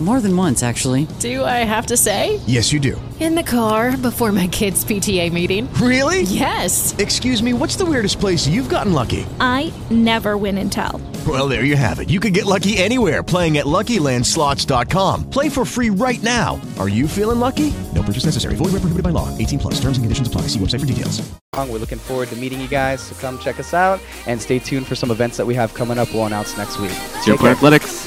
[0.00, 1.06] More than once, actually.
[1.18, 2.40] Do I have to say?
[2.46, 3.00] Yes, you do.
[3.20, 5.70] In the car before my kids' PTA meeting.
[5.74, 6.22] Really?
[6.22, 6.96] Yes.
[6.96, 9.26] Excuse me, what's the weirdest place you've gotten lucky?
[9.40, 11.02] I never win and tell.
[11.28, 12.08] Well, there you have it.
[12.08, 15.28] You can get lucky anywhere playing at LuckyLandSlots.com.
[15.28, 16.58] Play for free right now.
[16.78, 17.70] Are you feeling lucky?
[17.94, 18.54] No purchase necessary.
[18.54, 19.28] Void where prohibited by law.
[19.36, 19.74] 18 plus.
[19.74, 20.42] Terms and conditions apply.
[20.42, 21.20] See website for details.
[21.58, 23.02] We're looking forward to meeting you guys.
[23.02, 25.98] So come check us out and stay tuned for some events that we have coming
[25.98, 26.08] up.
[26.14, 26.92] We'll announce next week.
[27.22, 28.06] Zero Point Athletics.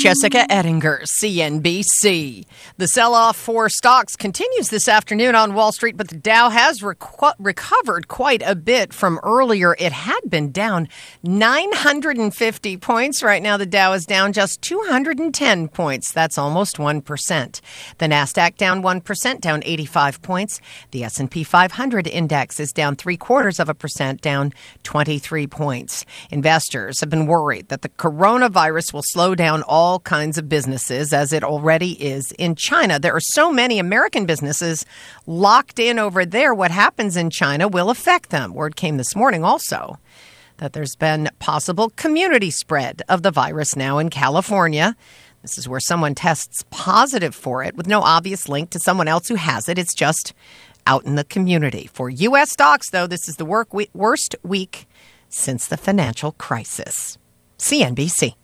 [0.00, 2.46] Jessica Ettinger, CNBC.
[2.78, 6.80] The sell off for stocks continues this afternoon on Wall Street, but the Dow has
[6.80, 9.76] reco- recovered quite a bit from earlier.
[9.78, 10.88] It had been down
[11.22, 13.22] 950 points.
[13.22, 16.12] Right now, the Dow is down just 210 points.
[16.12, 17.60] That's almost 1%.
[17.98, 20.62] The Nasdaq down 1%, down 85 points.
[20.92, 26.06] The S&P 500 index is down three quarters of a percent, down 23 points.
[26.30, 31.32] Investors have been worried that the coronavirus will slow down all kinds of businesses as
[31.32, 32.98] it already is in China.
[32.98, 34.86] There are so many American businesses
[35.26, 36.54] locked in over there.
[36.54, 38.54] What happens in China will affect them.
[38.54, 39.98] Word came this morning also
[40.58, 44.94] that there's been possible community spread of the virus now in California.
[45.42, 49.26] This is where someone tests positive for it with no obvious link to someone else
[49.26, 49.78] who has it.
[49.78, 50.34] It's just
[50.86, 51.88] out in the community.
[51.92, 52.50] For U.S.
[52.50, 54.86] stocks, though, this is the work we- worst week
[55.30, 57.16] since the financial crisis.
[57.58, 58.34] CNBC.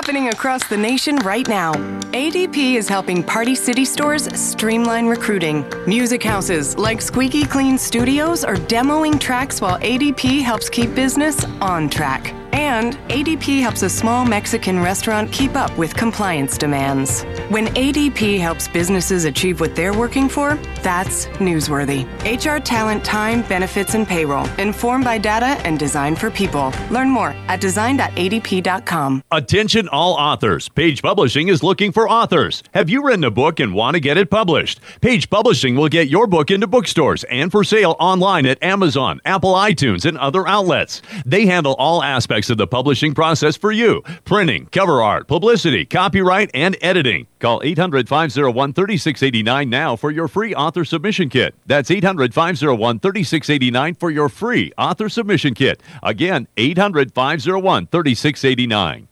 [0.00, 1.74] Happening across the nation right now.
[2.12, 5.64] ADP is helping Party City stores streamline recruiting.
[5.88, 11.90] Music houses like Squeaky Clean Studios are demoing tracks while ADP helps keep business on
[11.90, 12.32] track.
[12.52, 17.22] And ADP helps a small Mexican restaurant keep up with compliance demands.
[17.48, 22.06] When ADP helps businesses achieve what they're working for, that's newsworthy.
[22.24, 26.72] HR talent, time, benefits, and payroll, informed by data and designed for people.
[26.90, 29.22] Learn more at design.adp.com.
[29.30, 30.68] Attention all authors.
[30.68, 32.62] Page Publishing is looking for authors.
[32.74, 34.80] Have you written a book and want to get it published?
[35.00, 39.54] Page Publishing will get your book into bookstores and for sale online at Amazon, Apple
[39.54, 41.02] iTunes, and other outlets.
[41.26, 46.50] They handle all aspects of the publishing process for you printing, cover art, publicity, copyright,
[46.54, 47.26] and editing.
[47.40, 51.54] Call 800 501 3689 now for your free author submission kit.
[51.66, 55.82] That's 800 501 3689 for your free author submission kit.
[56.02, 59.08] Again, 800 501 3689.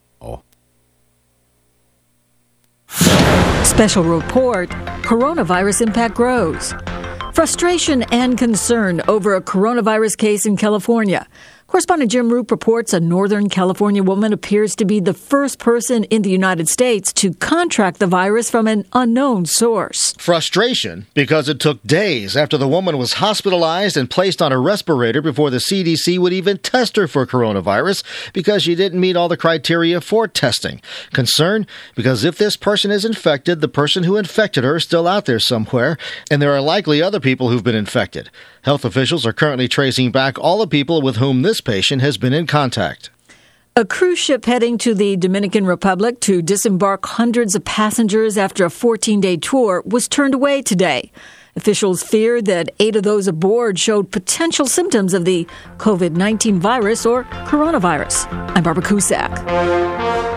[3.65, 4.71] Special report
[5.07, 6.75] Coronavirus impact grows.
[7.33, 11.29] Frustration and concern over a coronavirus case in California.
[11.69, 16.23] Correspondent Jim Roope reports a Northern California woman appears to be the first person in
[16.23, 20.15] the United States to contract the virus from an unknown source.
[20.17, 25.21] Frustration because it took days after the woman was hospitalized and placed on a respirator
[25.21, 29.37] before the CDC would even test her for coronavirus because she didn't meet all the
[29.37, 30.81] criteria for testing.
[31.13, 31.67] Concern
[31.97, 35.41] because if this person is infected, the person who infected her is still out there
[35.41, 35.99] somewhere,
[36.31, 38.31] and there are likely other people who've been infected.
[38.63, 42.33] Health officials are currently tracing back all the people with whom this patient has been
[42.33, 43.11] in contact.
[43.79, 48.71] A cruise ship heading to the Dominican Republic to disembark hundreds of passengers after a
[48.71, 51.13] 14 day tour was turned away today.
[51.57, 55.47] Officials feared that eight of those aboard showed potential symptoms of the
[55.79, 58.31] COVID 19 virus or coronavirus.
[58.57, 60.36] I'm Barbara Cusack.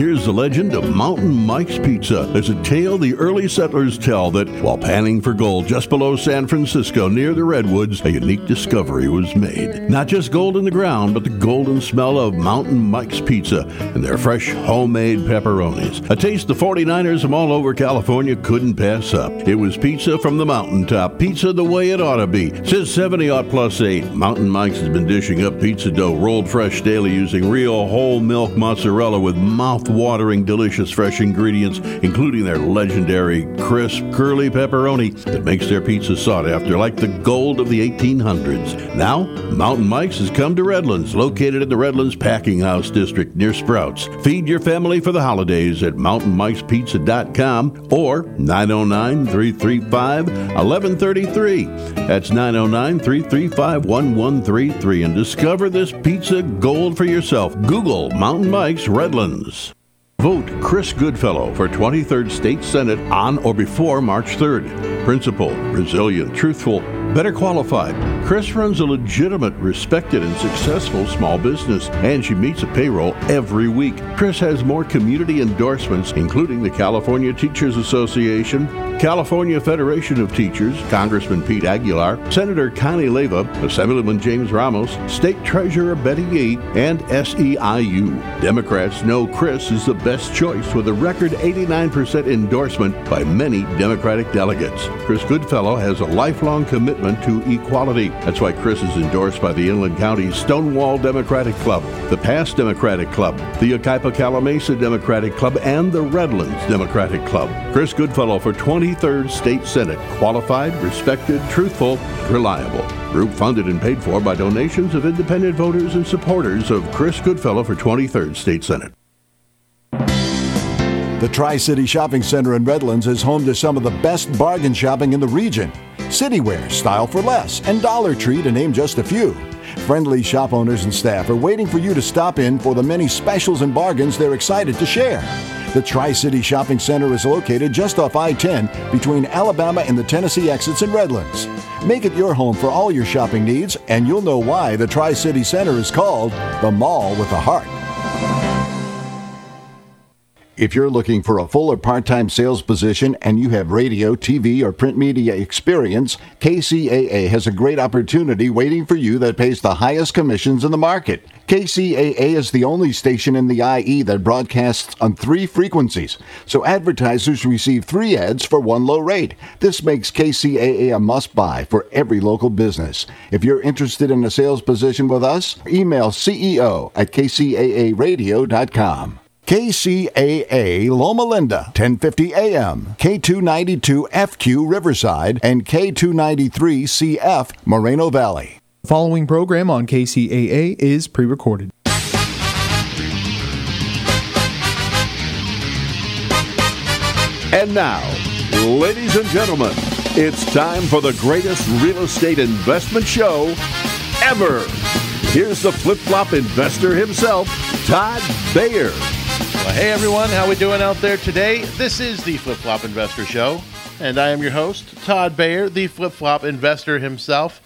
[0.00, 2.24] Here's the legend of Mountain Mike's Pizza.
[2.32, 6.46] There's a tale the early settlers tell that while panning for gold just below San
[6.46, 9.90] Francisco near the Redwoods, a unique discovery was made.
[9.90, 14.02] Not just gold in the ground, but the golden smell of Mountain Mike's Pizza and
[14.02, 16.08] their fresh homemade pepperonis.
[16.10, 19.30] A taste the 49ers from all over California couldn't pass up.
[19.46, 22.48] It was pizza from the mountaintop, pizza the way it ought to be.
[22.66, 26.80] Since 70 odd plus 8, Mountain Mike's has been dishing up pizza dough rolled fresh
[26.80, 29.36] daily using real whole milk mozzarella with
[29.90, 36.48] mouth-watering delicious fresh ingredients, including their legendary crisp, curly pepperoni that makes their pizza sought
[36.48, 38.94] after like the gold of the 1800s.
[38.94, 43.52] Now, Mountain Mike's has come to Redlands, located in the Redlands Packing House District near
[43.52, 44.08] Sprouts.
[44.22, 51.64] Feed your family for the holidays at mountainmikespizza.com or 909 335 1133.
[52.06, 57.60] That's 909 335 1133 and discover this pizza gold for yourself.
[57.62, 59.74] Google Mountain Mike's Redlands.
[60.20, 65.02] Vote Chris Goodfellow for 23rd State Senate on or before March 3rd.
[65.02, 66.80] Principled, resilient, truthful,
[67.14, 67.94] better qualified.
[68.26, 73.68] Chris runs a legitimate, respected, and successful small business, and she meets a payroll every
[73.68, 73.96] week.
[74.18, 78.66] Chris has more community endorsements, including the California Teachers Association,
[79.00, 85.94] California Federation of Teachers, Congressman Pete Aguilar, Senator Connie Leyva, Assemblyman James Ramos, State Treasurer
[85.94, 88.42] Betty Yates, and SEIU.
[88.42, 94.30] Democrats know Chris is the best choice with a record 89% endorsement by many Democratic
[94.32, 94.86] delegates.
[95.06, 98.10] Chris Goodfellow has a lifelong commitment to equality.
[98.10, 103.10] That's why Chris is endorsed by the Inland County Stonewall Democratic Club, the Pass Democratic
[103.12, 107.48] Club, the Yucaipa Calimesa Democratic Club, and the Redlands Democratic Club.
[107.72, 108.52] Chris Goodfellow for
[108.94, 109.98] 23rd State Senate.
[110.18, 111.96] Qualified, respected, truthful,
[112.28, 112.86] reliable.
[113.12, 117.64] Group funded and paid for by donations of independent voters and supporters of Chris Goodfellow
[117.64, 118.92] for 23rd State Senate.
[119.92, 124.72] The Tri City Shopping Center in Redlands is home to some of the best bargain
[124.72, 125.70] shopping in the region.
[125.98, 129.34] Citywear, Style for Less, and Dollar Tree, to name just a few.
[129.86, 133.06] Friendly shop owners and staff are waiting for you to stop in for the many
[133.06, 135.20] specials and bargains they're excited to share.
[135.72, 140.02] The Tri City Shopping Center is located just off I 10 between Alabama and the
[140.02, 141.46] Tennessee exits in Redlands.
[141.86, 145.12] Make it your home for all your shopping needs, and you'll know why the Tri
[145.12, 148.29] City Center is called the Mall with a Heart.
[150.60, 154.14] If you're looking for a full or part time sales position and you have radio,
[154.14, 159.62] TV, or print media experience, KCAA has a great opportunity waiting for you that pays
[159.62, 161.26] the highest commissions in the market.
[161.48, 167.46] KCAA is the only station in the IE that broadcasts on three frequencies, so advertisers
[167.46, 169.34] receive three ads for one low rate.
[169.60, 173.06] This makes KCAA a must buy for every local business.
[173.30, 179.19] If you're interested in a sales position with us, email CEO at kcaaradio.com.
[179.50, 188.60] KCAA Loma Linda, 1050 AM, K292 FQ Riverside, and K293 CF Moreno Valley.
[188.82, 191.72] The following program on KCAA is pre recorded.
[197.52, 198.08] And now,
[198.64, 199.72] ladies and gentlemen,
[200.14, 203.52] it's time for the greatest real estate investment show
[204.22, 204.60] ever.
[205.32, 207.48] Here's the flip flop investor himself,
[207.88, 208.22] Todd
[208.54, 208.92] Bayer.
[209.62, 211.62] Well, hey everyone, how we doing out there today?
[211.76, 213.60] This is the Flip Flop Investor Show,
[214.00, 217.60] and I am your host, Todd Bayer, the Flip Flop Investor himself.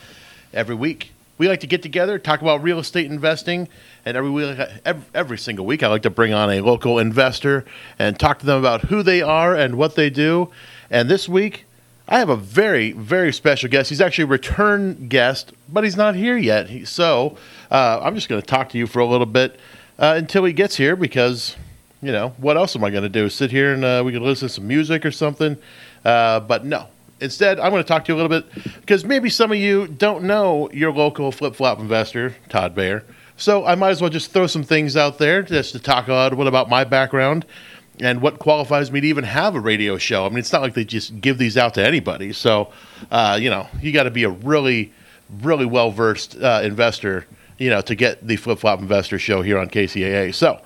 [0.52, 3.68] Every week, we like to get together, talk about real estate investing,
[4.04, 7.64] and every week, every, every single week, I like to bring on a local investor
[7.96, 10.50] and talk to them about who they are and what they do.
[10.90, 11.64] And this week,
[12.08, 13.88] I have a very, very special guest.
[13.88, 16.68] He's actually a return guest, but he's not here yet.
[16.68, 17.36] He, so
[17.70, 19.60] uh, I'm just going to talk to you for a little bit
[19.96, 21.56] uh, until he gets here because
[22.04, 23.28] you know, what else am I going to do?
[23.28, 25.56] Sit here and uh, we can listen to some music or something?
[26.04, 26.88] Uh, but no.
[27.20, 28.46] Instead, I'm going to talk to you a little bit
[28.80, 33.04] because maybe some of you don't know your local flip flop investor, Todd Bayer.
[33.36, 36.12] So I might as well just throw some things out there just to talk a
[36.12, 37.46] little bit about my background
[38.00, 40.26] and what qualifies me to even have a radio show.
[40.26, 42.32] I mean, it's not like they just give these out to anybody.
[42.32, 42.72] So,
[43.10, 44.92] uh, you know, you got to be a really,
[45.40, 47.26] really well versed uh, investor,
[47.58, 50.34] you know, to get the Flip Flop Investor Show here on KCAA.
[50.34, 50.60] So,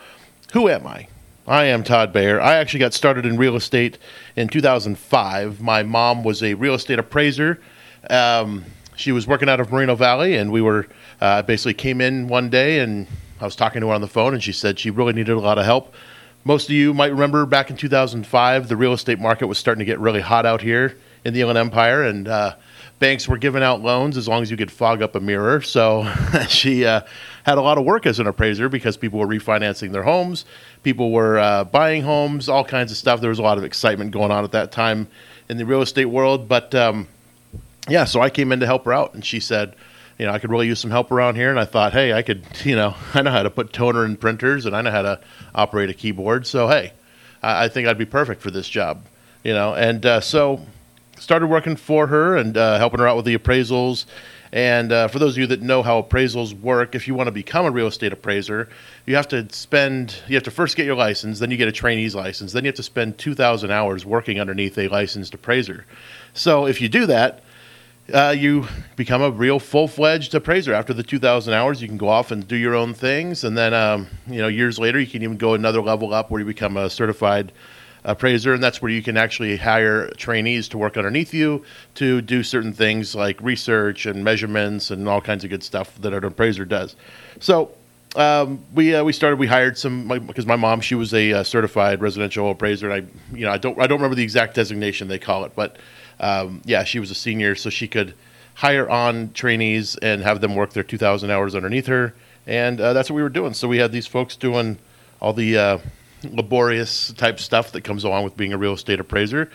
[0.52, 1.08] who am I?
[1.48, 2.38] I am Todd Bayer.
[2.42, 3.96] I actually got started in real estate
[4.36, 5.62] in 2005.
[5.62, 7.58] My mom was a real estate appraiser.
[8.10, 10.88] Um, she was working out of Moreno Valley, and we were
[11.22, 13.06] uh, basically came in one day, and
[13.40, 15.40] I was talking to her on the phone, and she said she really needed a
[15.40, 15.94] lot of help.
[16.44, 19.86] Most of you might remember back in 2005, the real estate market was starting to
[19.86, 22.56] get really hot out here in the Inland Empire, and uh,
[22.98, 25.62] banks were giving out loans as long as you could fog up a mirror.
[25.62, 26.12] So
[26.48, 27.02] she uh,
[27.48, 30.44] had a lot of work as an appraiser because people were refinancing their homes,
[30.82, 33.22] people were uh, buying homes, all kinds of stuff.
[33.22, 35.08] There was a lot of excitement going on at that time
[35.48, 36.46] in the real estate world.
[36.46, 37.08] But um,
[37.88, 39.74] yeah, so I came in to help her out, and she said,
[40.18, 41.48] you know, I could really use some help around here.
[41.48, 44.18] And I thought, hey, I could, you know, I know how to put toner in
[44.18, 45.20] printers, and I know how to
[45.54, 46.46] operate a keyboard.
[46.46, 46.92] So hey,
[47.42, 49.06] I, I think I'd be perfect for this job,
[49.42, 49.74] you know.
[49.74, 50.60] And uh, so
[51.18, 54.04] started working for her and uh, helping her out with the appraisals.
[54.52, 57.32] And uh, for those of you that know how appraisals work, if you want to
[57.32, 58.68] become a real estate appraiser,
[59.06, 61.72] you have to spend, you have to first get your license, then you get a
[61.72, 65.84] trainee's license, then you have to spend 2,000 hours working underneath a licensed appraiser.
[66.32, 67.42] So if you do that,
[68.12, 70.72] uh, you become a real full-fledged appraiser.
[70.72, 73.74] After the 2,000 hours, you can go off and do your own things, and then
[73.74, 76.78] um, you know years later, you can even go another level up where you become
[76.78, 77.52] a certified
[78.08, 81.62] appraiser, and that's where you can actually hire trainees to work underneath you
[81.94, 86.12] to do certain things like research and measurements and all kinds of good stuff that
[86.14, 86.96] an appraiser does.
[87.38, 87.70] So
[88.16, 89.38] um, we uh, we started.
[89.38, 93.04] We hired some because my, my, mom she was a uh, certified residential appraiser, and
[93.04, 95.76] I you know I don't I don't remember the exact designation they call it, but
[96.18, 98.14] um, yeah, she was a senior, so she could
[98.54, 102.12] hire on trainees and have them work their 2,000 hours underneath her,
[102.46, 103.54] and uh, that's what we were doing.
[103.54, 104.78] So we had these folks doing
[105.20, 105.78] all the uh,
[106.24, 109.50] laborious type stuff that comes along with being a real estate appraiser.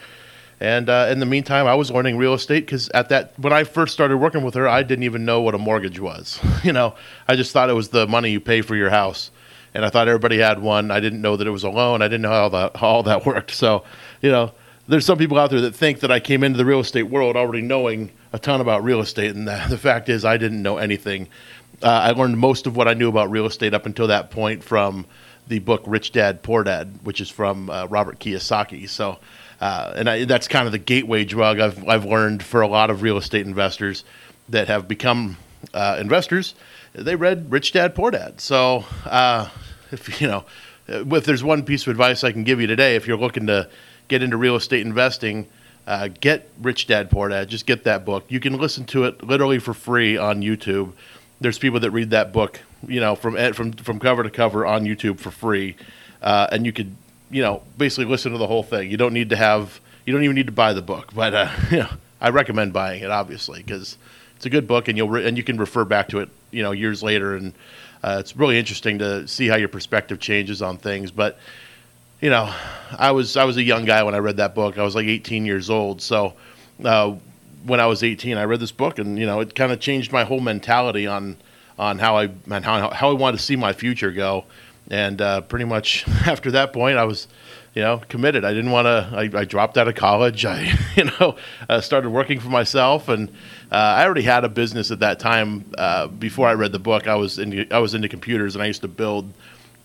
[0.60, 3.64] And uh, in the meantime, I was learning real estate because at that when I
[3.64, 6.40] first started working with her, I didn't even know what a mortgage was.
[6.64, 6.96] you know,
[7.28, 9.32] I just thought it was the money you pay for your house,
[9.74, 10.90] and I thought everybody had one.
[10.90, 12.02] I didn't know that it was a loan.
[12.02, 13.52] I didn't know how that how all that worked.
[13.52, 13.84] So,
[14.22, 14.54] you know,
[14.88, 17.36] there's some people out there that think that I came into the real estate world
[17.36, 20.78] already knowing a ton about real estate, and the, the fact is, I didn't know
[20.78, 21.28] anything.
[21.82, 24.64] Uh, I learned most of what I knew about real estate up until that point
[24.64, 25.06] from
[25.48, 28.88] the book Rich Dad Poor Dad, which is from uh, Robert Kiyosaki.
[28.90, 29.20] So,
[29.60, 32.90] uh, and I, that's kind of the gateway drug I've I've learned for a lot
[32.90, 34.04] of real estate investors
[34.50, 35.38] that have become
[35.74, 36.56] uh, investors.
[36.94, 38.40] They read Rich Dad Poor Dad.
[38.40, 39.50] So, uh,
[39.92, 40.46] if you know,
[40.88, 43.70] if there's one piece of advice I can give you today, if you're looking to
[44.08, 45.48] get into real estate investing.
[45.86, 47.50] Uh, get Rich Dad Poor Dad.
[47.50, 48.24] Just get that book.
[48.30, 50.94] You can listen to it literally for free on YouTube.
[51.42, 54.84] There's people that read that book you know, from from from cover to cover on
[54.84, 55.76] YouTube for free,
[56.22, 56.96] uh, and you could,
[57.30, 58.90] you know, basically listen to the whole thing.
[58.90, 61.52] You don't need to have, you don't even need to buy the book, but uh,
[61.72, 61.90] you know,
[62.22, 63.98] I recommend buying it obviously because
[64.36, 66.64] it's a good book, and you'll re- and you can refer back to it, you
[66.64, 67.54] know, years later, and
[68.04, 71.12] uh, it's really interesting to see how your perspective changes on things.
[71.12, 71.40] But
[72.22, 72.54] you know,
[72.98, 74.78] I was I was a young guy when I read that book.
[74.78, 76.34] I was like 18 years old, so.
[76.84, 77.16] Uh,
[77.66, 80.12] when I was 18, I read this book, and you know, it kind of changed
[80.12, 81.38] my whole mentality on
[81.78, 84.46] on how I and how how I wanted to see my future go.
[84.90, 87.28] And uh, pretty much after that point, I was,
[87.74, 88.44] you know, committed.
[88.44, 89.10] I didn't want to.
[89.14, 90.46] I, I, dropped out of college.
[90.46, 91.38] I, you know,
[91.70, 93.30] uh, started working for myself, and
[93.72, 95.66] uh, I already had a business at that time.
[95.78, 98.68] Uh, before I read the book, I was into I was into computers, and I
[98.68, 99.34] used to build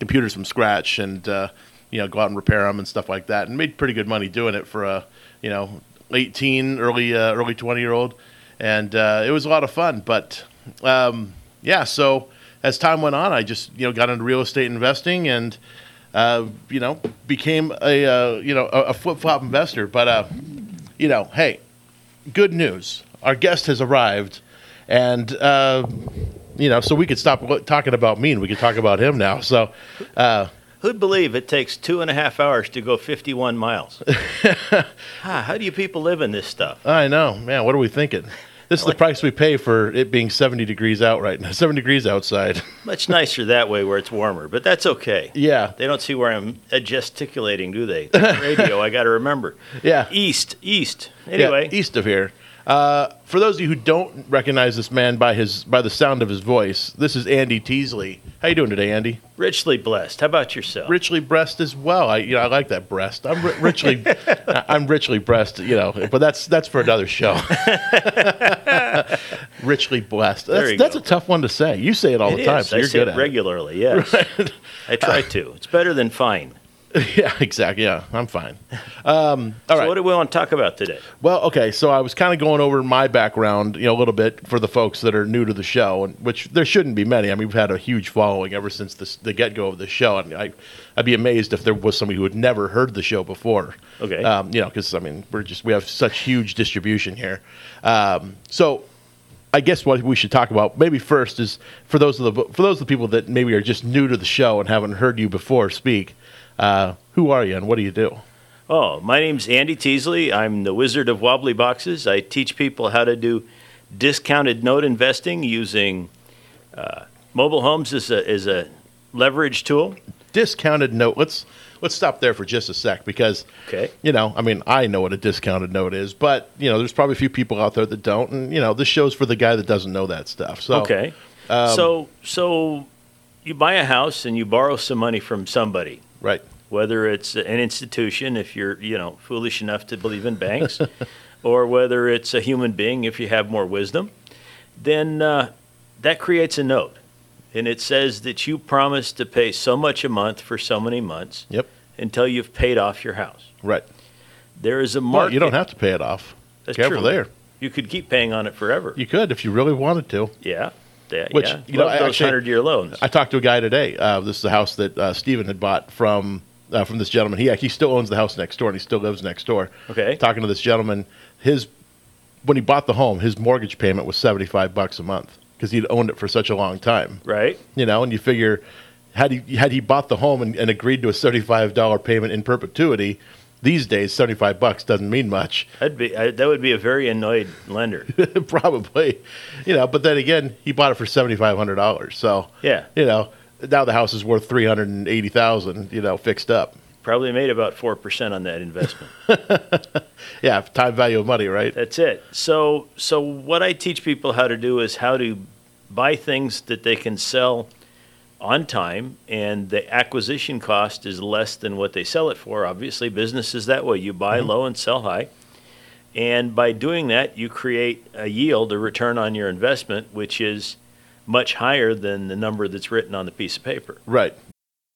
[0.01, 1.49] computers from scratch, and uh,
[1.91, 4.09] you know, go out and repair them and stuff like that, and made pretty good
[4.09, 5.07] money doing it for a,
[5.43, 5.81] you know,
[6.13, 8.15] 18, early uh, early 20 year old,
[8.59, 10.45] and it was a lot of fun, but.
[10.83, 12.29] Um, yeah, so
[12.63, 15.57] as time went on, I just you know got into real estate investing and
[16.15, 19.87] uh, you know became a uh, you know a, a flip flop investor.
[19.87, 20.25] But uh,
[20.99, 21.61] you know, hey,
[22.33, 23.03] good news!
[23.23, 24.41] Our guest has arrived,
[24.89, 25.87] and uh,
[26.57, 29.19] you know, so we could stop talking about me and we could talk about him
[29.19, 29.41] now.
[29.41, 29.73] So.
[30.17, 30.49] Uh,
[30.81, 34.01] Who'd believe it takes two and a half hours to go 51 miles?
[34.73, 34.87] ah,
[35.45, 36.87] how do you people live in this stuff?
[36.87, 37.65] I know, man.
[37.65, 38.27] What are we thinking?
[38.69, 41.53] This is the price we pay for it being 70 degrees out right now.
[41.53, 42.63] 7 degrees outside.
[42.85, 45.31] Much nicer that way where it's warmer, but that's okay.
[45.35, 45.73] Yeah.
[45.77, 48.09] They don't see where I'm uh, gesticulating, do they?
[48.15, 49.57] radio, I got to remember.
[49.83, 50.07] Yeah.
[50.11, 51.11] East, east.
[51.27, 51.69] Anyway.
[51.71, 52.33] Yeah, east of here.
[52.69, 56.21] Uh, for those of you who don't recognize this man by his by the sound
[56.21, 58.21] of his voice, this is Andy Teasley.
[58.43, 59.21] How you doing today, Andy?
[59.39, 60.21] Richly blessed.
[60.21, 60.91] How about yourself?
[60.91, 62.11] Richly blessed as well.
[62.11, 63.27] I you know I like that breast.
[63.27, 64.05] I'm ri- richly
[64.69, 65.59] I'm richly breast.
[65.61, 67.33] You know, but that's that's for another show.
[69.63, 70.47] richly blessed.
[70.47, 71.79] That's, that's a tough one to say.
[71.79, 72.69] You say it all it the time, is.
[72.69, 73.81] so you're I say good it at regularly.
[73.81, 74.53] Yes, Right.
[74.91, 75.53] I try to.
[75.53, 76.53] It's better than fine.
[77.17, 77.85] yeah, exactly.
[77.85, 78.57] Yeah, I'm fine.
[79.05, 79.89] Um, all so right.
[79.89, 80.99] what do we want to talk about today?
[81.21, 84.15] Well, okay, so I was kind of going over my background, you know, a little
[84.15, 87.05] bit for the folks that are new to the show, and which there shouldn't be
[87.05, 87.31] many.
[87.31, 89.87] I mean, we've had a huge following ever since this, the get go of the
[89.87, 90.53] show, and I,
[90.97, 93.75] I'd be amazed if there was somebody who had never heard the show before.
[94.01, 94.25] Okay.
[94.25, 97.43] Um, you know, because I mean, we're just we have such huge distribution here.
[97.83, 98.85] Um, so.
[99.51, 102.61] I guess what we should talk about maybe first is for those of the for
[102.61, 105.19] those of the people that maybe are just new to the show and haven't heard
[105.19, 106.15] you before speak.
[106.59, 108.19] Uh, who are you and what do you do?
[108.71, 110.33] Oh, my name's Andy Teasley.
[110.33, 112.07] I'm the Wizard of Wobbly Boxes.
[112.07, 113.45] I teach people how to do
[113.97, 116.11] discounted note investing using
[116.75, 118.69] uh, mobile homes as a, as a
[119.15, 119.97] leverage tool.
[120.33, 121.17] Discounted note.
[121.17, 121.47] Let's
[121.81, 123.91] let's stop there for just a sec because Okay.
[124.03, 126.93] you know, I mean, I know what a discounted note is, but you know, there's
[126.93, 129.37] probably a few people out there that don't, and you know, this show's for the
[129.37, 130.61] guy that doesn't know that stuff.
[130.61, 131.15] So okay.
[131.49, 132.87] um, so so
[133.45, 136.03] you buy a house and you borrow some money from somebody.
[136.21, 136.43] Right.
[136.69, 140.81] Whether it's an institution if you're, you know, foolish enough to believe in banks
[141.43, 144.11] or whether it's a human being if you have more wisdom,
[144.81, 145.53] then uh,
[146.03, 146.97] that creates a note.
[147.55, 151.01] And it says that you promise to pay so much a month for so many
[151.01, 151.67] months Yep.
[151.97, 153.47] until you've paid off your house.
[153.63, 153.85] Right.
[154.61, 155.33] There is a Well, market.
[155.35, 156.35] you don't have to pay it off.
[156.65, 157.09] That's Careful true.
[157.11, 157.29] there.
[157.61, 158.93] You could keep paying on it forever.
[158.97, 160.31] You could if you really wanted to.
[160.43, 160.71] Yeah.
[161.11, 161.29] Yeah.
[161.31, 161.63] Which yeah.
[161.67, 162.99] you know, those hundred year loans.
[163.01, 163.97] I talked to a guy today.
[163.97, 167.39] Uh, this is a house that uh, Steven had bought from uh, from this gentleman.
[167.39, 169.71] He he still owns the house next door, and he still lives next door.
[169.91, 170.17] Okay.
[170.17, 171.07] Talking to this gentleman,
[171.41, 171.67] his
[172.45, 175.71] when he bought the home, his mortgage payment was seventy five bucks a month because
[175.71, 177.21] he'd owned it for such a long time.
[177.25, 177.59] Right.
[177.75, 178.63] You know, and you figure
[179.15, 181.99] had he had he bought the home and, and agreed to a seventy five dollar
[181.99, 183.19] payment in perpetuity.
[183.63, 185.67] These days, seventy five bucks doesn't mean much.
[185.81, 188.07] That'd be I, that would be a very annoyed lender.
[188.47, 189.19] Probably,
[189.67, 189.87] you know.
[189.87, 192.17] But then again, he bought it for seventy five hundred dollars.
[192.17, 192.85] So Yeah.
[192.95, 193.31] you know,
[193.69, 195.93] now the house is worth three hundred and eighty thousand.
[195.93, 196.77] You know, fixed up.
[197.03, 199.11] Probably made about four percent on that investment.
[200.43, 201.75] Yeah, time value of money, right?
[201.75, 202.23] That's it.
[202.33, 205.39] So so what I teach people how to do is how to
[205.91, 207.67] buy things that they can sell
[208.41, 212.65] on time and the acquisition cost is less than what they sell it for.
[212.65, 213.99] Obviously, business is that way.
[213.99, 214.47] You buy Mhm.
[214.47, 215.29] low and sell high.
[216.15, 220.77] And by doing that, you create a yield, a return on your investment, which is
[221.27, 223.99] much higher than the number that's written on the piece of paper.
[224.07, 224.35] Right.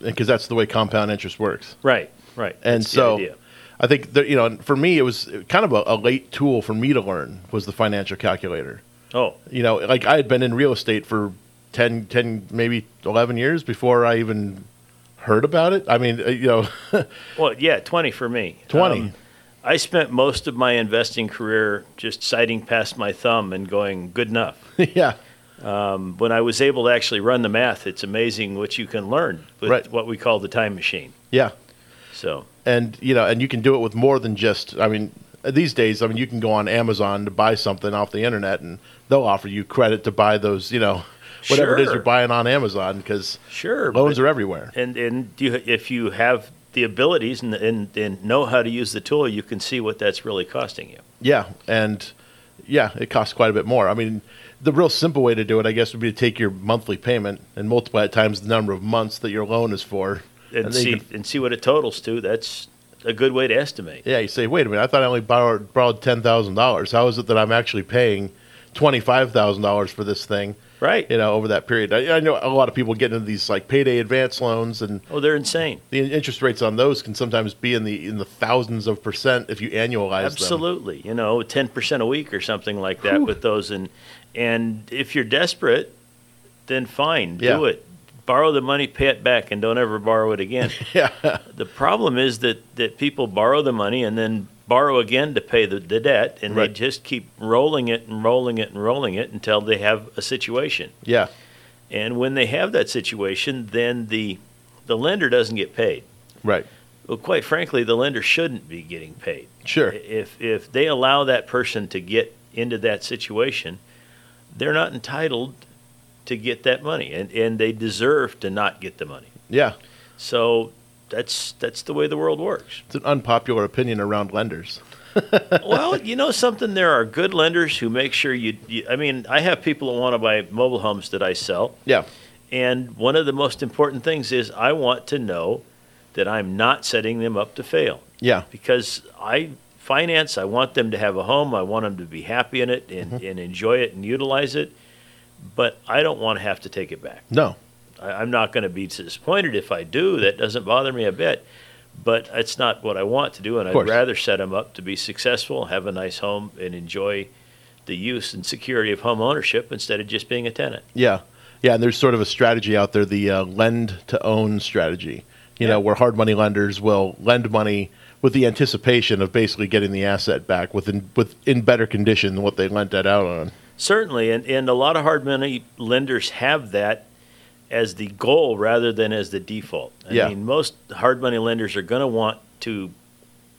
[0.00, 1.76] Because that's the way compound interest works.
[1.82, 2.56] Right, right.
[2.62, 3.34] And That's so.
[3.82, 6.60] I think that you know, for me, it was kind of a, a late tool
[6.60, 8.82] for me to learn was the financial calculator.
[9.14, 9.34] Oh.
[9.50, 11.32] You know, like I had been in real estate for
[11.72, 14.64] 10, 10 maybe eleven years before I even
[15.16, 15.84] heard about it.
[15.88, 16.68] I mean, uh, you know,
[17.38, 18.56] Well, yeah, 20 for me.
[18.68, 19.00] 20.
[19.00, 19.12] Um,
[19.62, 24.28] I spent most of my investing career just sighting past my thumb and going, good
[24.28, 24.56] enough.
[24.78, 25.14] yeah.
[25.62, 29.10] Um, when I was able to actually run the math, it's amazing what you can
[29.10, 29.90] learn with Right.
[29.92, 31.12] what we call the time machine.
[31.30, 31.50] yeah.
[32.12, 34.76] So, and you know, and you can do it with more than just.
[34.78, 35.10] I mean,
[35.42, 38.60] these days, I mean, you can go on Amazon to buy something off the internet,
[38.60, 40.70] and they'll offer you credit to buy those.
[40.70, 41.02] You know,
[41.48, 43.90] whatever it is you're buying on Amazon because sure.
[43.92, 44.70] loans but- are everywhere.
[44.74, 48.92] And, and you, if you have the abilities and, and, and know how to use
[48.92, 50.98] the tool, you can see what that's really costing you.
[51.22, 52.12] Yeah, and
[52.66, 53.88] yeah, it costs quite a bit more.
[53.88, 54.20] I mean,
[54.62, 56.96] the real simple way to do it, I guess, would be to take your monthly
[56.96, 60.22] payment and multiply it times the number of months that your loan is for,
[60.54, 62.20] And, then see, and see what it totals to.
[62.20, 62.68] That's
[63.04, 64.02] a good way to estimate.
[64.04, 66.92] yeah, you say, wait a minute, I thought I only borrowed, borrowed ten thousand dollars.
[66.92, 68.30] How is it that I'm actually paying
[68.74, 70.54] twenty five thousand dollars for this thing?
[70.80, 71.10] Right.
[71.10, 71.92] You know, over that period.
[71.92, 75.02] I, I know a lot of people get into these like payday advance loans, and
[75.10, 75.80] Oh, they're insane.
[75.90, 79.50] the interest rates on those can sometimes be in the in the thousands of percent
[79.50, 80.32] if you annualize them.
[80.32, 81.02] Absolutely.
[81.04, 83.70] You know, 10% a week or something like that with those.
[83.70, 83.90] And,
[84.34, 85.94] and if you're desperate,
[86.66, 87.64] then fine, do Yeah.
[87.64, 87.86] it.
[88.26, 90.70] Borrow the money, pay it back, and don't ever borrow it again.
[90.94, 91.10] yeah.
[91.56, 95.66] The problem is that, that people borrow the money and then borrow again to pay
[95.66, 96.68] the, the debt, and Right.
[96.68, 100.22] they just keep rolling it and rolling it and rolling it until they have a
[100.22, 100.90] situation.
[101.02, 101.26] Yeah.
[101.90, 104.38] And when they have that situation, then the,
[104.86, 106.04] the lender doesn't get paid.
[106.44, 106.66] Right.
[107.08, 109.48] Well, quite frankly, the lender shouldn't be getting paid.
[109.64, 109.90] Sure.
[109.90, 113.80] If if they allow that person to get into that situation,
[114.56, 115.54] they're not entitled
[116.26, 119.28] to get that money, and and they deserve to not get the money.
[119.48, 119.74] Yeah.
[120.16, 120.72] So,
[121.08, 122.82] that's that's the way the world works.
[122.86, 124.80] It's an unpopular opinion around lenders.
[125.66, 126.74] well, you know something.
[126.74, 128.86] There are good lenders who make sure you, you.
[128.88, 131.74] I mean, I have people that want to buy mobile homes that I sell.
[131.84, 132.04] Yeah.
[132.52, 135.62] And one of the most important things is I want to know
[136.14, 138.00] that I'm not setting them up to fail.
[138.20, 138.44] Yeah.
[138.50, 141.54] Because I finance, I want them to have a home.
[141.54, 143.26] I want them to be happy in it and, Mm-hmm.
[143.26, 144.72] and enjoy it and utilize it.
[145.56, 147.22] But I don't want to have to take it back.
[147.30, 147.56] No.
[148.00, 150.20] I, I'm not going to be disappointed if I do.
[150.20, 151.44] That doesn't bother me a bit.
[152.04, 154.82] But it's not what I want to do, and I'd rather set them up to
[154.82, 157.26] be successful, have a nice home, and enjoy
[157.86, 160.84] the use and security of home ownership instead of just being a tenant.
[160.94, 161.20] Yeah,
[161.62, 165.24] yeah, and there's sort of a strategy out there, the uh, lend to own strategy.
[165.58, 167.90] You know, where hard money lenders will lend money
[168.22, 172.44] with the anticipation of basically getting the asset back within with in better condition than
[172.44, 173.52] what they lent that out on.
[173.76, 177.06] Certainly, and, and a lot of hard money lenders have that
[177.70, 179.92] as the goal rather than as the default.
[180.08, 180.28] I Yeah.
[180.28, 182.90] mean, most hard money lenders are going to want to,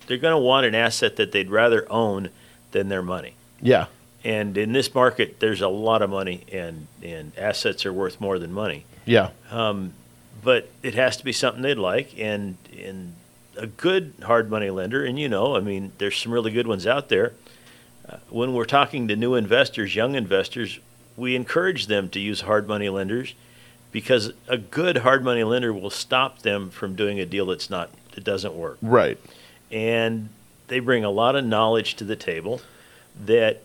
[0.06, 2.30] they're going to want an asset that they'd rather own
[2.72, 3.34] than their money.
[3.62, 3.86] Yeah,
[4.24, 8.38] And in this market, there's a lot of money, and, and assets are worth more
[8.38, 8.86] than money.
[9.06, 9.94] yeah, Um,
[10.44, 13.14] but it has to be something they'd like, and and
[13.58, 16.88] a good hard money lender, and you know, I mean, there's some really good ones
[16.88, 17.34] out there.
[18.08, 20.80] Uh, when we're talking to new investors, young investors,
[21.18, 23.34] we encourage them to use hard money lenders
[23.92, 27.90] because a good hard money lender will stop them from doing a deal that's not
[28.14, 28.78] that doesn't work.
[28.82, 29.18] right.
[29.72, 30.30] And
[30.68, 32.62] they bring a lot of knowledge to the table
[33.26, 33.62] that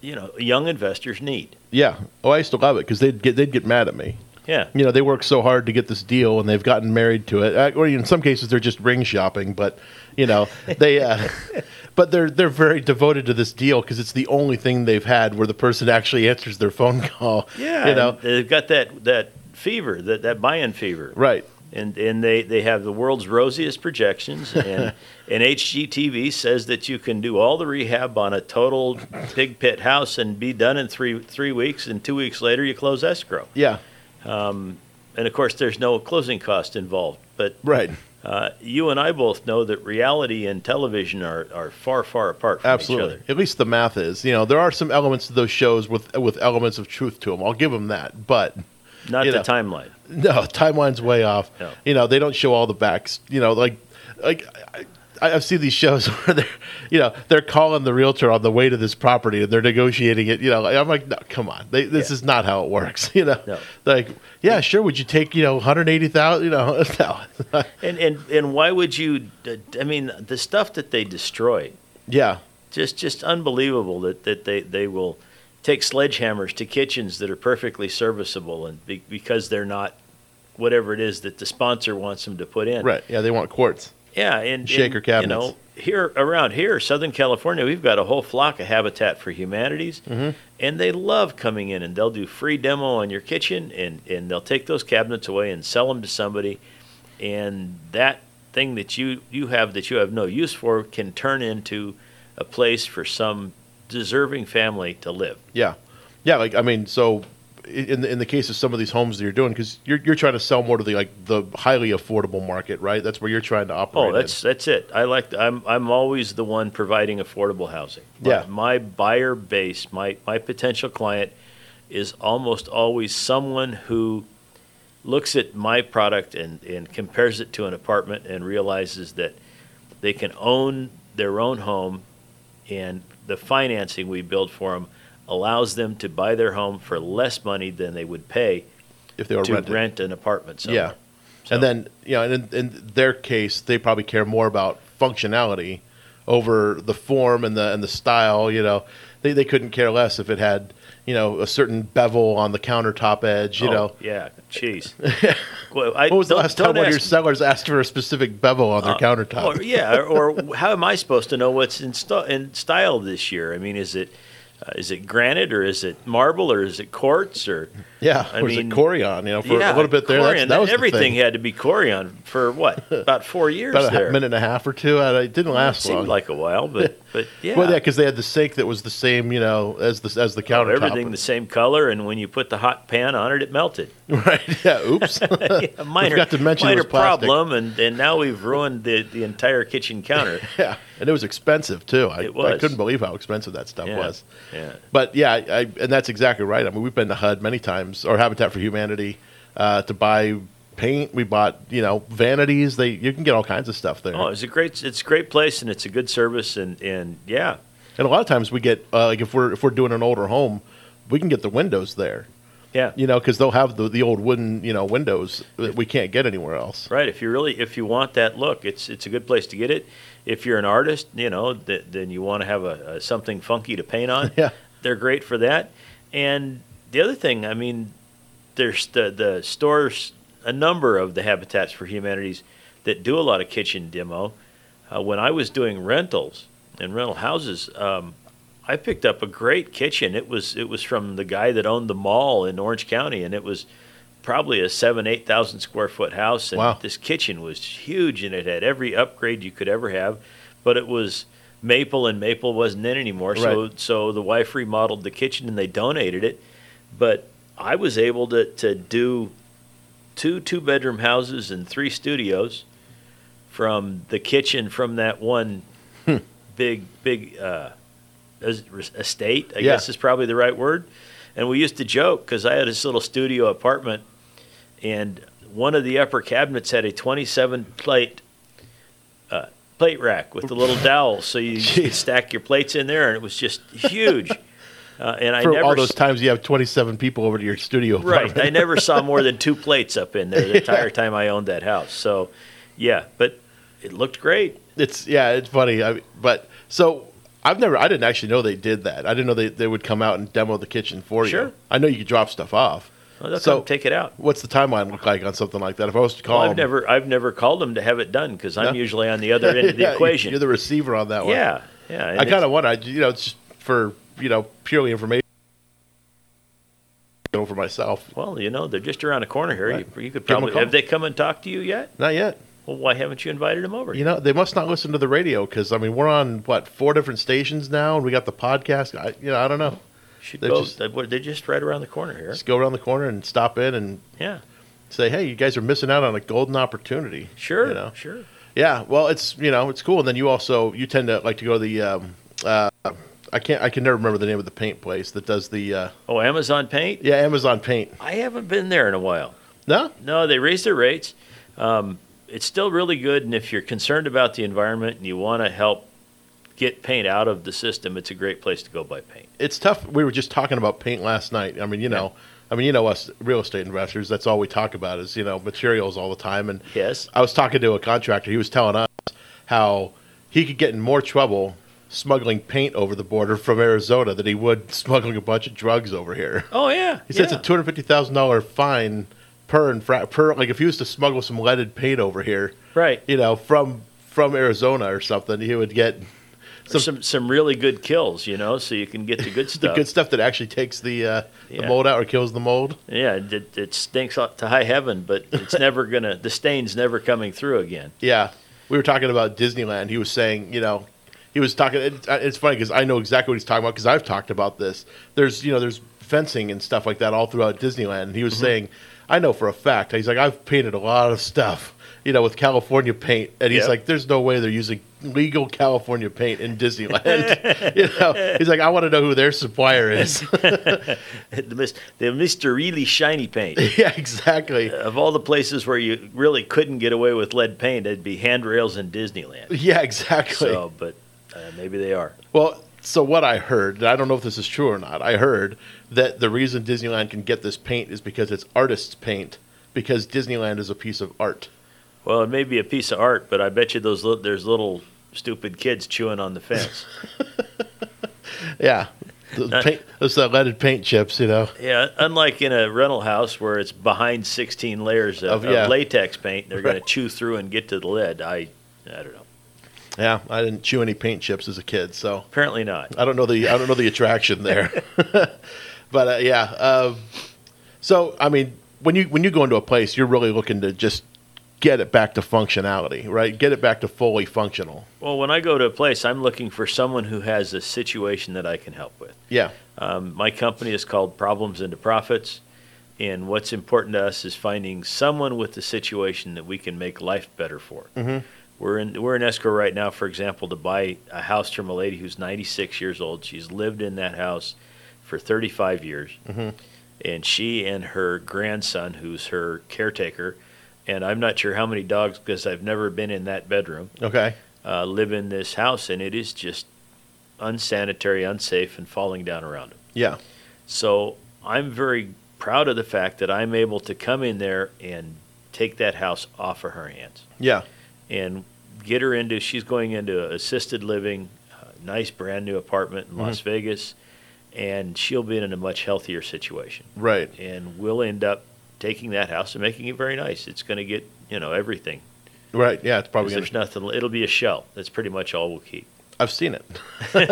[0.00, 1.56] you know young investors need.
[1.70, 1.98] Yeah.
[2.24, 4.16] Oh, I used to love it because they'd get they'd get mad at me.
[4.46, 4.68] Yeah.
[4.74, 7.42] You know, they work so hard to get this deal, and they've gotten married to
[7.42, 7.56] it.
[7.56, 9.52] Uh, Or in some cases, they're just ring shopping.
[9.54, 9.78] But
[10.16, 11.28] you know, they, uh,
[11.94, 15.34] but they're they're very devoted to this deal because it's the only thing they've had
[15.34, 17.48] where the person actually answers their phone call.
[17.58, 18.12] Yeah, You know.
[18.12, 21.44] they've got that that fever, that that buy-in fever, Right.
[21.72, 24.92] And and they they have the world's rosiest projections, and
[25.28, 28.98] and HGTV says that you can do all the rehab on a total
[29.34, 32.72] pig pit house and be done in three three weeks, and two weeks later you
[32.74, 33.48] close escrow.
[33.52, 33.78] Yeah.
[34.26, 34.78] Um,
[35.16, 37.90] and of course, there's no closing cost involved, but Right.
[38.24, 42.60] Uh, you and I both know that reality and television are, are far, far apart
[42.60, 43.14] from each Absolutely.
[43.14, 43.22] other.
[43.28, 44.24] At least the math is.
[44.24, 47.30] You know, there are some elements to those shows with with elements of truth to
[47.30, 47.40] them.
[47.44, 48.56] I'll give them that, but
[49.08, 49.90] Not the know, timeline.
[50.08, 51.52] No, timeline's way off.
[51.60, 51.70] No.
[51.84, 53.20] You know, they don't show all the backs.
[53.28, 53.76] You know, like
[54.24, 54.44] like
[55.22, 56.46] I've seen these shows where they're
[56.90, 60.26] you know they're calling the realtor on the way to this property and they're negotiating
[60.28, 60.40] it.
[60.40, 63.10] You know, I'm like, no, come on, they, this is not how it works.
[63.14, 63.58] You know, No.
[63.84, 64.08] like
[64.42, 64.82] yeah, sure.
[64.82, 66.44] Would you take you know 180 thousand?
[66.44, 67.20] You know, no.
[67.82, 69.28] And, and and why would you?
[69.80, 71.72] I mean, the stuff that they destroy,
[72.06, 72.38] yeah,
[72.70, 75.18] just just unbelievable that, that they, they will
[75.62, 79.94] take sledgehammers to kitchens that are perfectly serviceable and be, because they're not
[80.56, 82.84] whatever it is that the sponsor wants them to put in.
[82.84, 83.02] right.
[83.08, 83.92] Yeah, they want quartz.
[84.16, 85.44] Yeah, and Shaker and, cabinets.
[85.44, 89.30] You know, here around here, Southern California, we've got a whole flock of Habitat for
[89.30, 90.34] Humanities, Mhm.
[90.58, 94.30] and they love coming in and they'll do free demo on your kitchen, and and
[94.30, 96.58] they'll take those cabinets away and sell them to somebody,
[97.20, 98.20] and that
[98.52, 101.94] thing that you you have that you have no use for can turn into
[102.38, 103.52] a place for some
[103.90, 105.36] deserving family to live.
[105.52, 105.74] Yeah,
[106.24, 106.36] yeah.
[106.36, 107.22] Like I mean, so
[107.66, 109.98] in the, in the case of some of these homes that you're doing, because you're
[109.98, 113.02] you're trying to sell more to the like the highly affordable market, right?
[113.02, 114.04] That's where you're trying to oh, operate.
[114.06, 114.90] Oh, that's that's it.
[114.94, 115.34] I like.
[115.34, 118.04] I'm I'm always the one providing affordable housing.
[118.20, 118.44] My- Yeah.
[118.48, 121.32] My, buyer base, my my potential client,
[121.90, 124.24] is almost always someone who
[125.04, 129.34] looks at my product and and compares it to an apartment and realizes that
[130.00, 132.02] they can own their own home,
[132.70, 134.86] and the financing we build for them
[135.28, 138.64] allows them to buy their home for less money than they would pay
[139.18, 139.72] if they were to renting.
[139.74, 140.64] rent an apartment.
[140.64, 140.70] Yeah.
[140.70, 140.94] Somewhere.
[141.50, 145.80] And then, you know, and in, in their case, they probably care more about functionality
[146.26, 148.50] over the form and the and the style.
[148.50, 148.84] You know,
[149.22, 150.74] they they couldn't care less if it had,
[151.06, 153.60] you know, a certain bevel on the countertop edge.
[153.62, 154.92] You Oh, know, yeah, jeez.
[155.72, 158.40] Well, I- what was the last time one of your sellers asked for a specific
[158.40, 159.58] bevel on their Uh, countertop?
[159.58, 162.98] Or, yeah, or, or how am I supposed to know what's in, st- in style
[162.98, 163.52] this year?
[163.54, 164.08] I mean, is it
[164.62, 167.68] uh, is it granite or is it marble or is it quartz or
[168.00, 169.24] Yeah, I or is it mean, Corian?
[169.24, 171.14] You know, for yeah, a little bit there, Corian, that was the everything thing.
[171.14, 174.10] had to be Corian for what about four years About a there.
[174.12, 174.98] minute and a half or two.
[175.00, 176.06] It didn't Well, it last seemed long.
[176.06, 178.82] like a while, but but yeah, Well, yeah, because they had the sink that was
[178.82, 180.76] the same, you know, as the as the countertop.
[180.82, 183.90] everything the same color, and when you put the hot pan on it, it melted.
[184.08, 184.64] Right?
[184.64, 184.80] Yeah.
[184.88, 185.18] Oops.
[185.20, 190.02] Yeah, minor, to mention minor problem, and, and now we've ruined the, the entire kitchen
[190.02, 190.38] counter.
[190.56, 192.08] Yeah, and it was expensive too.
[192.08, 194.22] I, I couldn't believe how expensive that stuff Yeah, was.
[194.52, 194.72] Yeah.
[194.92, 196.66] But yeah, I, and that's exactly right.
[196.66, 199.18] I mean, we've been to HUD many times, or Habitat for Humanity,
[199.56, 200.36] uh, to buy
[200.76, 201.14] paint.
[201.14, 202.76] We bought you know vanities.
[202.76, 204.14] They you can get all kinds of stuff there.
[204.14, 207.18] Oh, it's a great it's a great place and it's a good service and and
[207.26, 207.56] yeah.
[207.98, 210.02] And a lot of times we get uh, like if we're if we're doing an
[210.02, 210.60] older home,
[211.10, 212.26] we can get the windows there.
[212.72, 212.92] Yeah.
[212.94, 216.12] You know, because they'll have the, the old wooden you know windows that we can't
[216.12, 216.90] get anywhere else.
[216.90, 217.08] Right.
[217.08, 219.70] If you really if you want that look, it's it's a good place to get
[219.70, 219.86] it.
[220.26, 223.40] If you're an artist, you know, th- then you want to have a, a something
[223.40, 224.32] funky to paint on.
[224.36, 224.50] Yeah.
[224.82, 225.70] They're great for that.
[226.12, 226.60] And
[226.92, 227.92] the other thing, I mean,
[228.56, 230.12] there's the the stores
[230.44, 232.42] a number of the Habitats for Humanities
[232.84, 234.32] that do a lot of kitchen demo.
[234.94, 236.46] Uh, when I was doing rentals
[236.78, 238.14] and rental houses, um,
[238.68, 240.14] I picked up a great kitchen.
[240.14, 243.34] It was it was from the guy that owned the mall in Orange County, and
[243.34, 243.66] it was
[244.26, 246.52] probably a seven eight thousand square foot house.
[246.52, 246.78] And Wow.
[246.82, 250.18] this kitchen was huge, and it had every upgrade you could ever have.
[250.64, 251.24] But it was
[251.62, 253.36] maple, and maple wasn't in anymore.
[253.36, 253.80] So Right.
[253.80, 256.42] so the wife remodeled the kitchen, and they donated it.
[256.98, 259.30] But I was able to to do
[260.16, 262.64] two two bedroom houses and three studios
[263.50, 265.62] from the kitchen from that one
[266.04, 266.16] Hmm.
[266.56, 267.70] big big uh,
[268.42, 269.52] estate.
[269.56, 269.72] I Yeah.
[269.72, 270.84] guess is probably the right word.
[271.36, 274.02] And we used to joke because I had this little studio apartment,
[274.82, 275.20] and
[275.52, 278.20] one of the upper cabinets had a 27 plate
[279.30, 279.46] uh,
[279.78, 283.16] plate rack with the little dowel, so you could stack your plates in there, and
[283.16, 284.30] it was just huge.
[284.98, 287.58] Uh, and I For never all those times you have 27 people over to your
[287.58, 287.98] studio.
[288.00, 288.34] Right.
[288.40, 291.48] I never saw more than two plates up in there the entire time I owned
[291.48, 291.92] that house.
[291.92, 292.30] So,
[292.78, 293.38] yeah, but
[293.82, 294.58] it looked great.
[294.74, 295.82] It's yeah, it's funny.
[295.82, 297.08] I, but so
[297.44, 299.04] I've never, I didn't actually know they did that.
[299.04, 301.48] I didn't know they, they would come out and demo the kitchen for Sure.
[301.48, 301.52] you.
[301.70, 302.90] I know you could drop stuff off.
[303.20, 304.12] Well, they'll so come take it out.
[304.18, 305.88] What's the timeline look like on something like that?
[305.88, 307.98] If I was to call, Well, I've them- never, I've never called them to have
[307.98, 308.72] it done because I'm No?
[308.72, 310.30] usually on the other end of the Yeah, equation.
[310.30, 311.34] You're the receiver on that one.
[311.34, 312.16] Yeah, yeah.
[312.18, 315.22] I kind of want to, you know, it's just for you know purely information.
[317.32, 318.16] For myself.
[318.16, 319.68] Well, you know, they're just around the corner here.
[319.68, 319.86] Right.
[319.96, 321.90] You, you could Give 'em a probably have they come and talk to you yet?
[321.98, 322.40] Not yet.
[322.64, 323.92] Well, why haven't you invited them over?
[323.92, 326.66] You know, they must not listen to the radio because I mean we're on what
[326.66, 328.98] four different stations now, and we got the podcast.
[328.98, 329.78] I, you know, I don't know.
[330.26, 330.60] Should They go.
[330.62, 332.30] just- they- they're just right around the corner here.
[332.30, 334.38] Just go around the corner and stop in and Yeah.
[334.90, 337.28] say, hey, you guys are missing out on a golden opportunity.
[337.36, 337.68] Sure.
[337.68, 337.92] You know?
[337.94, 338.18] Sure.
[338.54, 341.36] Yeah, well, it's you know it's cool, and then you also you tend to like
[341.38, 342.70] to go to the um, uh,
[343.32, 345.74] I can't I can never remember the name of the paint place that does the
[345.74, 347.04] uh, Oh, Amazon Paint.
[347.04, 347.92] yeah Amazon Paint.
[348.00, 349.34] I haven't been there in a while.
[349.66, 351.12] No, No, they raised their rates.
[351.58, 355.42] Um, it's still really good, and if you're concerned about the environment and you want
[355.44, 355.86] to help
[356.56, 359.28] get paint out of the system, it's a great place to go buy paint.
[359.38, 359.86] it's tough.
[359.86, 361.60] We were just talking about paint last night.
[361.60, 362.12] I mean, you know,
[362.50, 364.08] I mean, you know, us real estate investors.
[364.08, 366.48] That's all we talk about is you know materials all the time.
[366.48, 367.08] And Yes.
[367.14, 368.30] I was talking to a contractor.
[368.30, 368.88] He was telling us
[369.46, 369.92] how
[370.30, 371.56] he could get in more trouble
[371.88, 375.92] smuggling paint over the border from Arizona than he would smuggling a bunch of drugs
[375.92, 376.44] over here.
[376.52, 377.24] Oh yeah, He said yeah.
[377.24, 379.06] it's a two hundred fifty thousand dollar fine
[379.46, 383.02] per infra- per like if he was to smuggle some leaded paint over here, right?
[383.06, 386.00] You know, from from Arizona or something, he would get
[386.66, 389.60] some some, some really good Kilz, you know, so you can get the good stuff.
[389.60, 392.76] the good stuff that actually takes the uh, the mold out or kills the mold.
[392.88, 396.16] Yeah, it, it stinks up to high heaven, but it's never gonna.
[396.16, 397.92] The stain's never coming through again.
[398.00, 398.32] Yeah,
[398.68, 399.90] we were talking about Disneyland.
[399.90, 400.86] He was saying, you know,
[401.32, 401.80] he was talking.
[401.80, 404.58] It, it's funny because I know exactly what he's talking about because I've talked about
[404.58, 404.86] this.
[405.14, 408.04] There's, you know, there's fencing and stuff like that all throughout Disneyland.
[408.04, 408.68] And he was saying,
[409.08, 409.92] I know for a fact.
[409.92, 411.74] He's like, I've painted a lot of stuff,
[412.06, 413.68] you know, with California paint, and he's Yep.
[413.68, 417.74] like, there's no way they're using legal California paint in Disneyland.
[417.76, 420.20] you know, he's like, I want to know who their supplier is.
[420.30, 420.96] the,
[421.32, 422.54] the Mr.
[422.54, 423.58] Really Shiny Paint.
[423.76, 424.70] yeah, exactly.
[424.70, 428.18] Of all the places where you really couldn't get away with lead paint, it'd be
[428.18, 429.46] handrails in Disneyland.
[429.50, 430.36] Yeah, exactly.
[430.36, 430.94] So, but
[431.34, 432.12] uh, maybe they are.
[432.32, 435.02] Well, so what I heard, and I don't know if this is true or not.
[435.02, 435.58] I heard
[435.90, 439.38] that the reason Disneyland can get this paint is because it's artists' paint,
[439.74, 441.48] because Disneyland is a piece of art.
[442.06, 444.46] Well, it may be a piece of art, but I bet you those li- there's
[444.46, 444.80] little
[445.12, 446.86] stupid kids chewing on the fence.
[448.58, 448.86] Yeah,
[449.36, 451.48] the paint, those leaded paint chips, you know.
[451.60, 455.66] yeah, unlike in a rental house where it's behind 16 layers of, Of- of yeah.
[455.66, 456.86] latex paint, they're going Right.
[456.86, 458.20] to chew through and get to the lead.
[458.20, 458.48] I,
[458.86, 459.22] I don't know.
[459.98, 462.98] Yeah, I didn't chew any paint chips as a kid, so Apparently not.
[462.98, 464.70] I don't know the I don't know the attraction there.
[465.90, 466.96] but uh, yeah, um,
[467.80, 470.72] so I mean, when you when you go into a place, you're really looking to
[470.72, 471.02] just
[471.60, 473.36] get it back to functionality, right?
[473.36, 474.86] Get it back to fully functional.
[475.00, 478.34] Well, when I go to a place, I'm looking for someone who has a situation
[478.34, 479.14] that I can help with.
[479.28, 479.50] Yeah.
[479.78, 482.40] Um, my company is called Problems into Profits,
[483.00, 487.00] and what's important to us is finding someone with the situation that we can make
[487.00, 487.86] life better for.
[487.96, 488.22] Mhm.
[488.58, 491.74] We're in we're in escrow right now, for example, to buy a house from a
[491.74, 493.22] lady who's 96 years old.
[493.24, 494.54] She's lived in that house
[495.02, 496.54] for 35 years, Mhm.
[497.04, 500.36] and she and her grandson, who's her caretaker,
[500.86, 503.90] and I'm not sure how many dogs because I've never been in that bedroom.
[504.00, 504.34] Okay.
[504.64, 506.66] Uh, live in this house, and it is just
[507.38, 509.78] unsanitary, unsafe, and falling down around them.
[509.94, 510.18] Yeah.
[510.66, 515.16] So I'm very proud of the fact that I'm able to come in there and
[515.52, 517.22] take that house off of her hands.
[517.38, 517.62] Yeah.
[518.10, 518.44] And
[518.84, 521.28] get her into, she's going into assisted living,
[521.62, 523.44] a nice brand new apartment in Las Mhm.
[523.44, 523.94] Vegas,
[524.54, 526.86] and she'll be in a much healthier situation.
[526.96, 527.30] Right.
[527.38, 528.44] And we'll end up
[528.78, 530.46] taking that house and making it very nice.
[530.48, 532.00] It's going to get, you know, everything.
[532.52, 532.82] Right.
[532.84, 532.98] Yeah.
[533.00, 534.66] It's probably there's nothing, it'll be a shell.
[534.74, 535.86] That's pretty much all we'll keep.
[536.18, 536.64] I've seen it.
[537.12, 537.26] Seen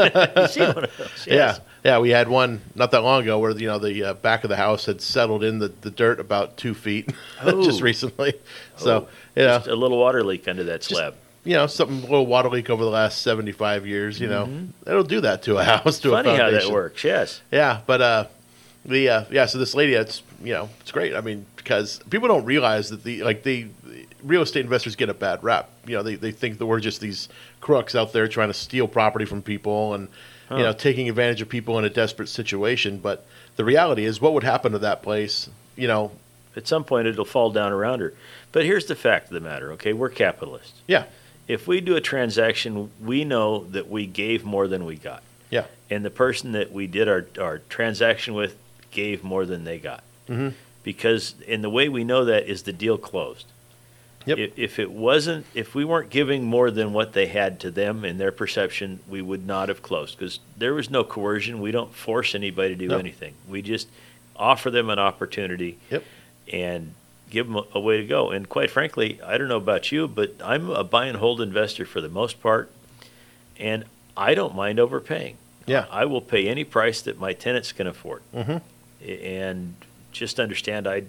[0.74, 1.26] one of those, yes.
[1.26, 1.98] Yeah, yeah.
[2.00, 4.57] We had one not that long ago where you know the uh, back of the
[4.57, 7.09] house had settled in the, the dirt about two feet
[7.42, 7.83] just Oh.
[7.85, 8.35] recently.
[8.76, 11.14] So Oh, yeah, just a little water leak under that slab.
[11.44, 14.20] you know something a little water leak over the last seventy five years.
[14.20, 14.68] You know Mhm.
[14.87, 17.02] it'll do that to a house to Funny a how that works.
[17.04, 17.40] Yes.
[17.50, 18.26] Yeah, but uh,
[18.85, 19.46] the uh, yeah.
[19.46, 21.14] So this lady, it's you know it's great.
[21.14, 23.68] I mean because people don't realize that the like the
[24.22, 25.70] real estate investors get a bad rap.
[25.87, 27.28] You know they they think that we're just these
[27.61, 30.09] crooks out there trying to steal property from people and
[30.46, 30.57] Huh.
[30.57, 32.98] you know taking advantage of people in a desperate situation.
[32.98, 33.24] But
[33.57, 35.48] the reality is, what would happen to that place?
[35.74, 36.11] You know,
[36.54, 38.12] At some point, it'll fall down around her.
[38.52, 39.94] But here's the fact of the matter, okay?
[39.94, 40.74] We're capitalists.
[40.87, 41.04] Yeah.
[41.48, 45.22] If we do a transaction, we know that we gave more than we got.
[45.50, 45.64] Yeah.
[45.90, 48.54] And the person that we did our, our transaction with
[48.90, 50.04] gave more than they got.
[50.28, 50.54] Mhm.
[50.82, 53.46] Because, and the way we know that is the deal closed.
[54.26, 54.38] Yep.
[54.38, 58.04] If, if it wasn't, if we weren't giving more than what they had to them
[58.04, 61.60] in their perception, we would not have closed because there was no coercion.
[61.60, 62.98] We don't force anybody to do No.
[62.98, 63.34] anything.
[63.48, 63.88] We just
[64.37, 66.04] offer them an opportunity Yep.
[66.52, 66.94] and
[67.30, 68.30] give them a, a way to go.
[68.30, 71.84] And quite frankly, I don't know about you, but I'm a buy and hold investor
[71.84, 72.70] for the most part,
[73.58, 73.84] and
[74.16, 75.37] I don't mind overpaying.
[75.66, 75.84] Yeah.
[75.90, 78.22] I will pay any price that my tenants can afford.
[78.34, 78.62] Mhm.
[79.06, 79.74] And
[80.14, 81.03] just understand, I,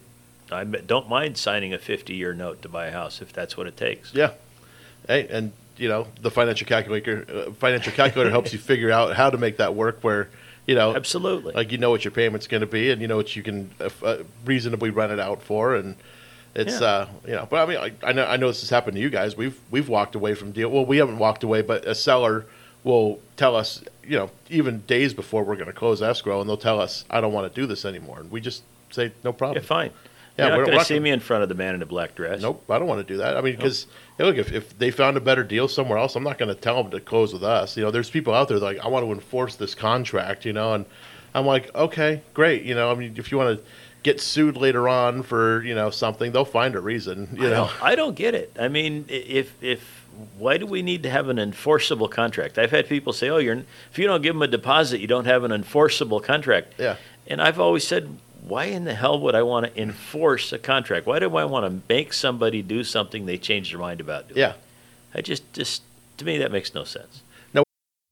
[0.52, 3.68] I don't mind signing a 50 year note to buy a house if that's what
[3.68, 4.14] it takes.
[4.14, 4.32] Yeah.
[5.08, 9.30] Hey, and you know the financial calculator uh, financial calculator helps you figure out how
[9.30, 10.00] to make that work.
[10.02, 10.30] Where
[10.66, 13.18] you know absolutely like you know what your payment's going to be, and you know
[13.18, 15.96] what you can uh, uh, reasonably rent it out for, and
[16.56, 16.88] it's Yeah.
[16.88, 17.48] uh you know.
[17.50, 19.36] But I mean, I, I know I know this has happened to you guys.
[19.38, 20.70] We've we've walked away from deal.
[20.70, 22.46] Well, we haven't walked away, but a seller
[22.84, 26.56] will tell us, you know, even days before we're going to close escrow, and they'll
[26.58, 28.64] tell us, I don't want to do this anymore, and we just
[28.96, 29.62] say no problem.
[29.62, 29.92] Yeah, fine.
[30.38, 31.86] Yeah, You're not we're- going to see me in front of the man in the
[31.86, 32.42] black dress.
[32.42, 33.38] Nope, I don't want to do that.
[33.38, 33.88] I mean, because
[34.20, 36.82] look, if, if they found a better deal somewhere else, I'm not going to tell
[36.84, 37.78] them to close with us.
[37.78, 40.44] You know, there's people out there like, I want to enforce this contract.
[40.46, 40.86] You know, and
[41.34, 42.64] I'm like, okay, great.
[42.64, 43.66] You know, I mean, if you want to
[44.04, 47.30] get sued later on for you know something, they'll find a reason.
[47.34, 48.56] You I know, don't, I don't get it.
[48.60, 50.06] I mean, if if
[50.38, 52.58] why do we need to have an enforceable contract?
[52.58, 55.26] I've had people say, "Oh, you're if you don't give them a deposit, you don't
[55.26, 56.98] have an enforceable contract." Yeah.
[57.28, 61.08] And I've always said, why in the hell would I want to enforce a contract?
[61.08, 64.40] Why do I want to make somebody do something they change their mind about doing?
[64.40, 64.54] Yeah.
[65.14, 65.82] I just just
[66.18, 67.22] to me that makes no sense.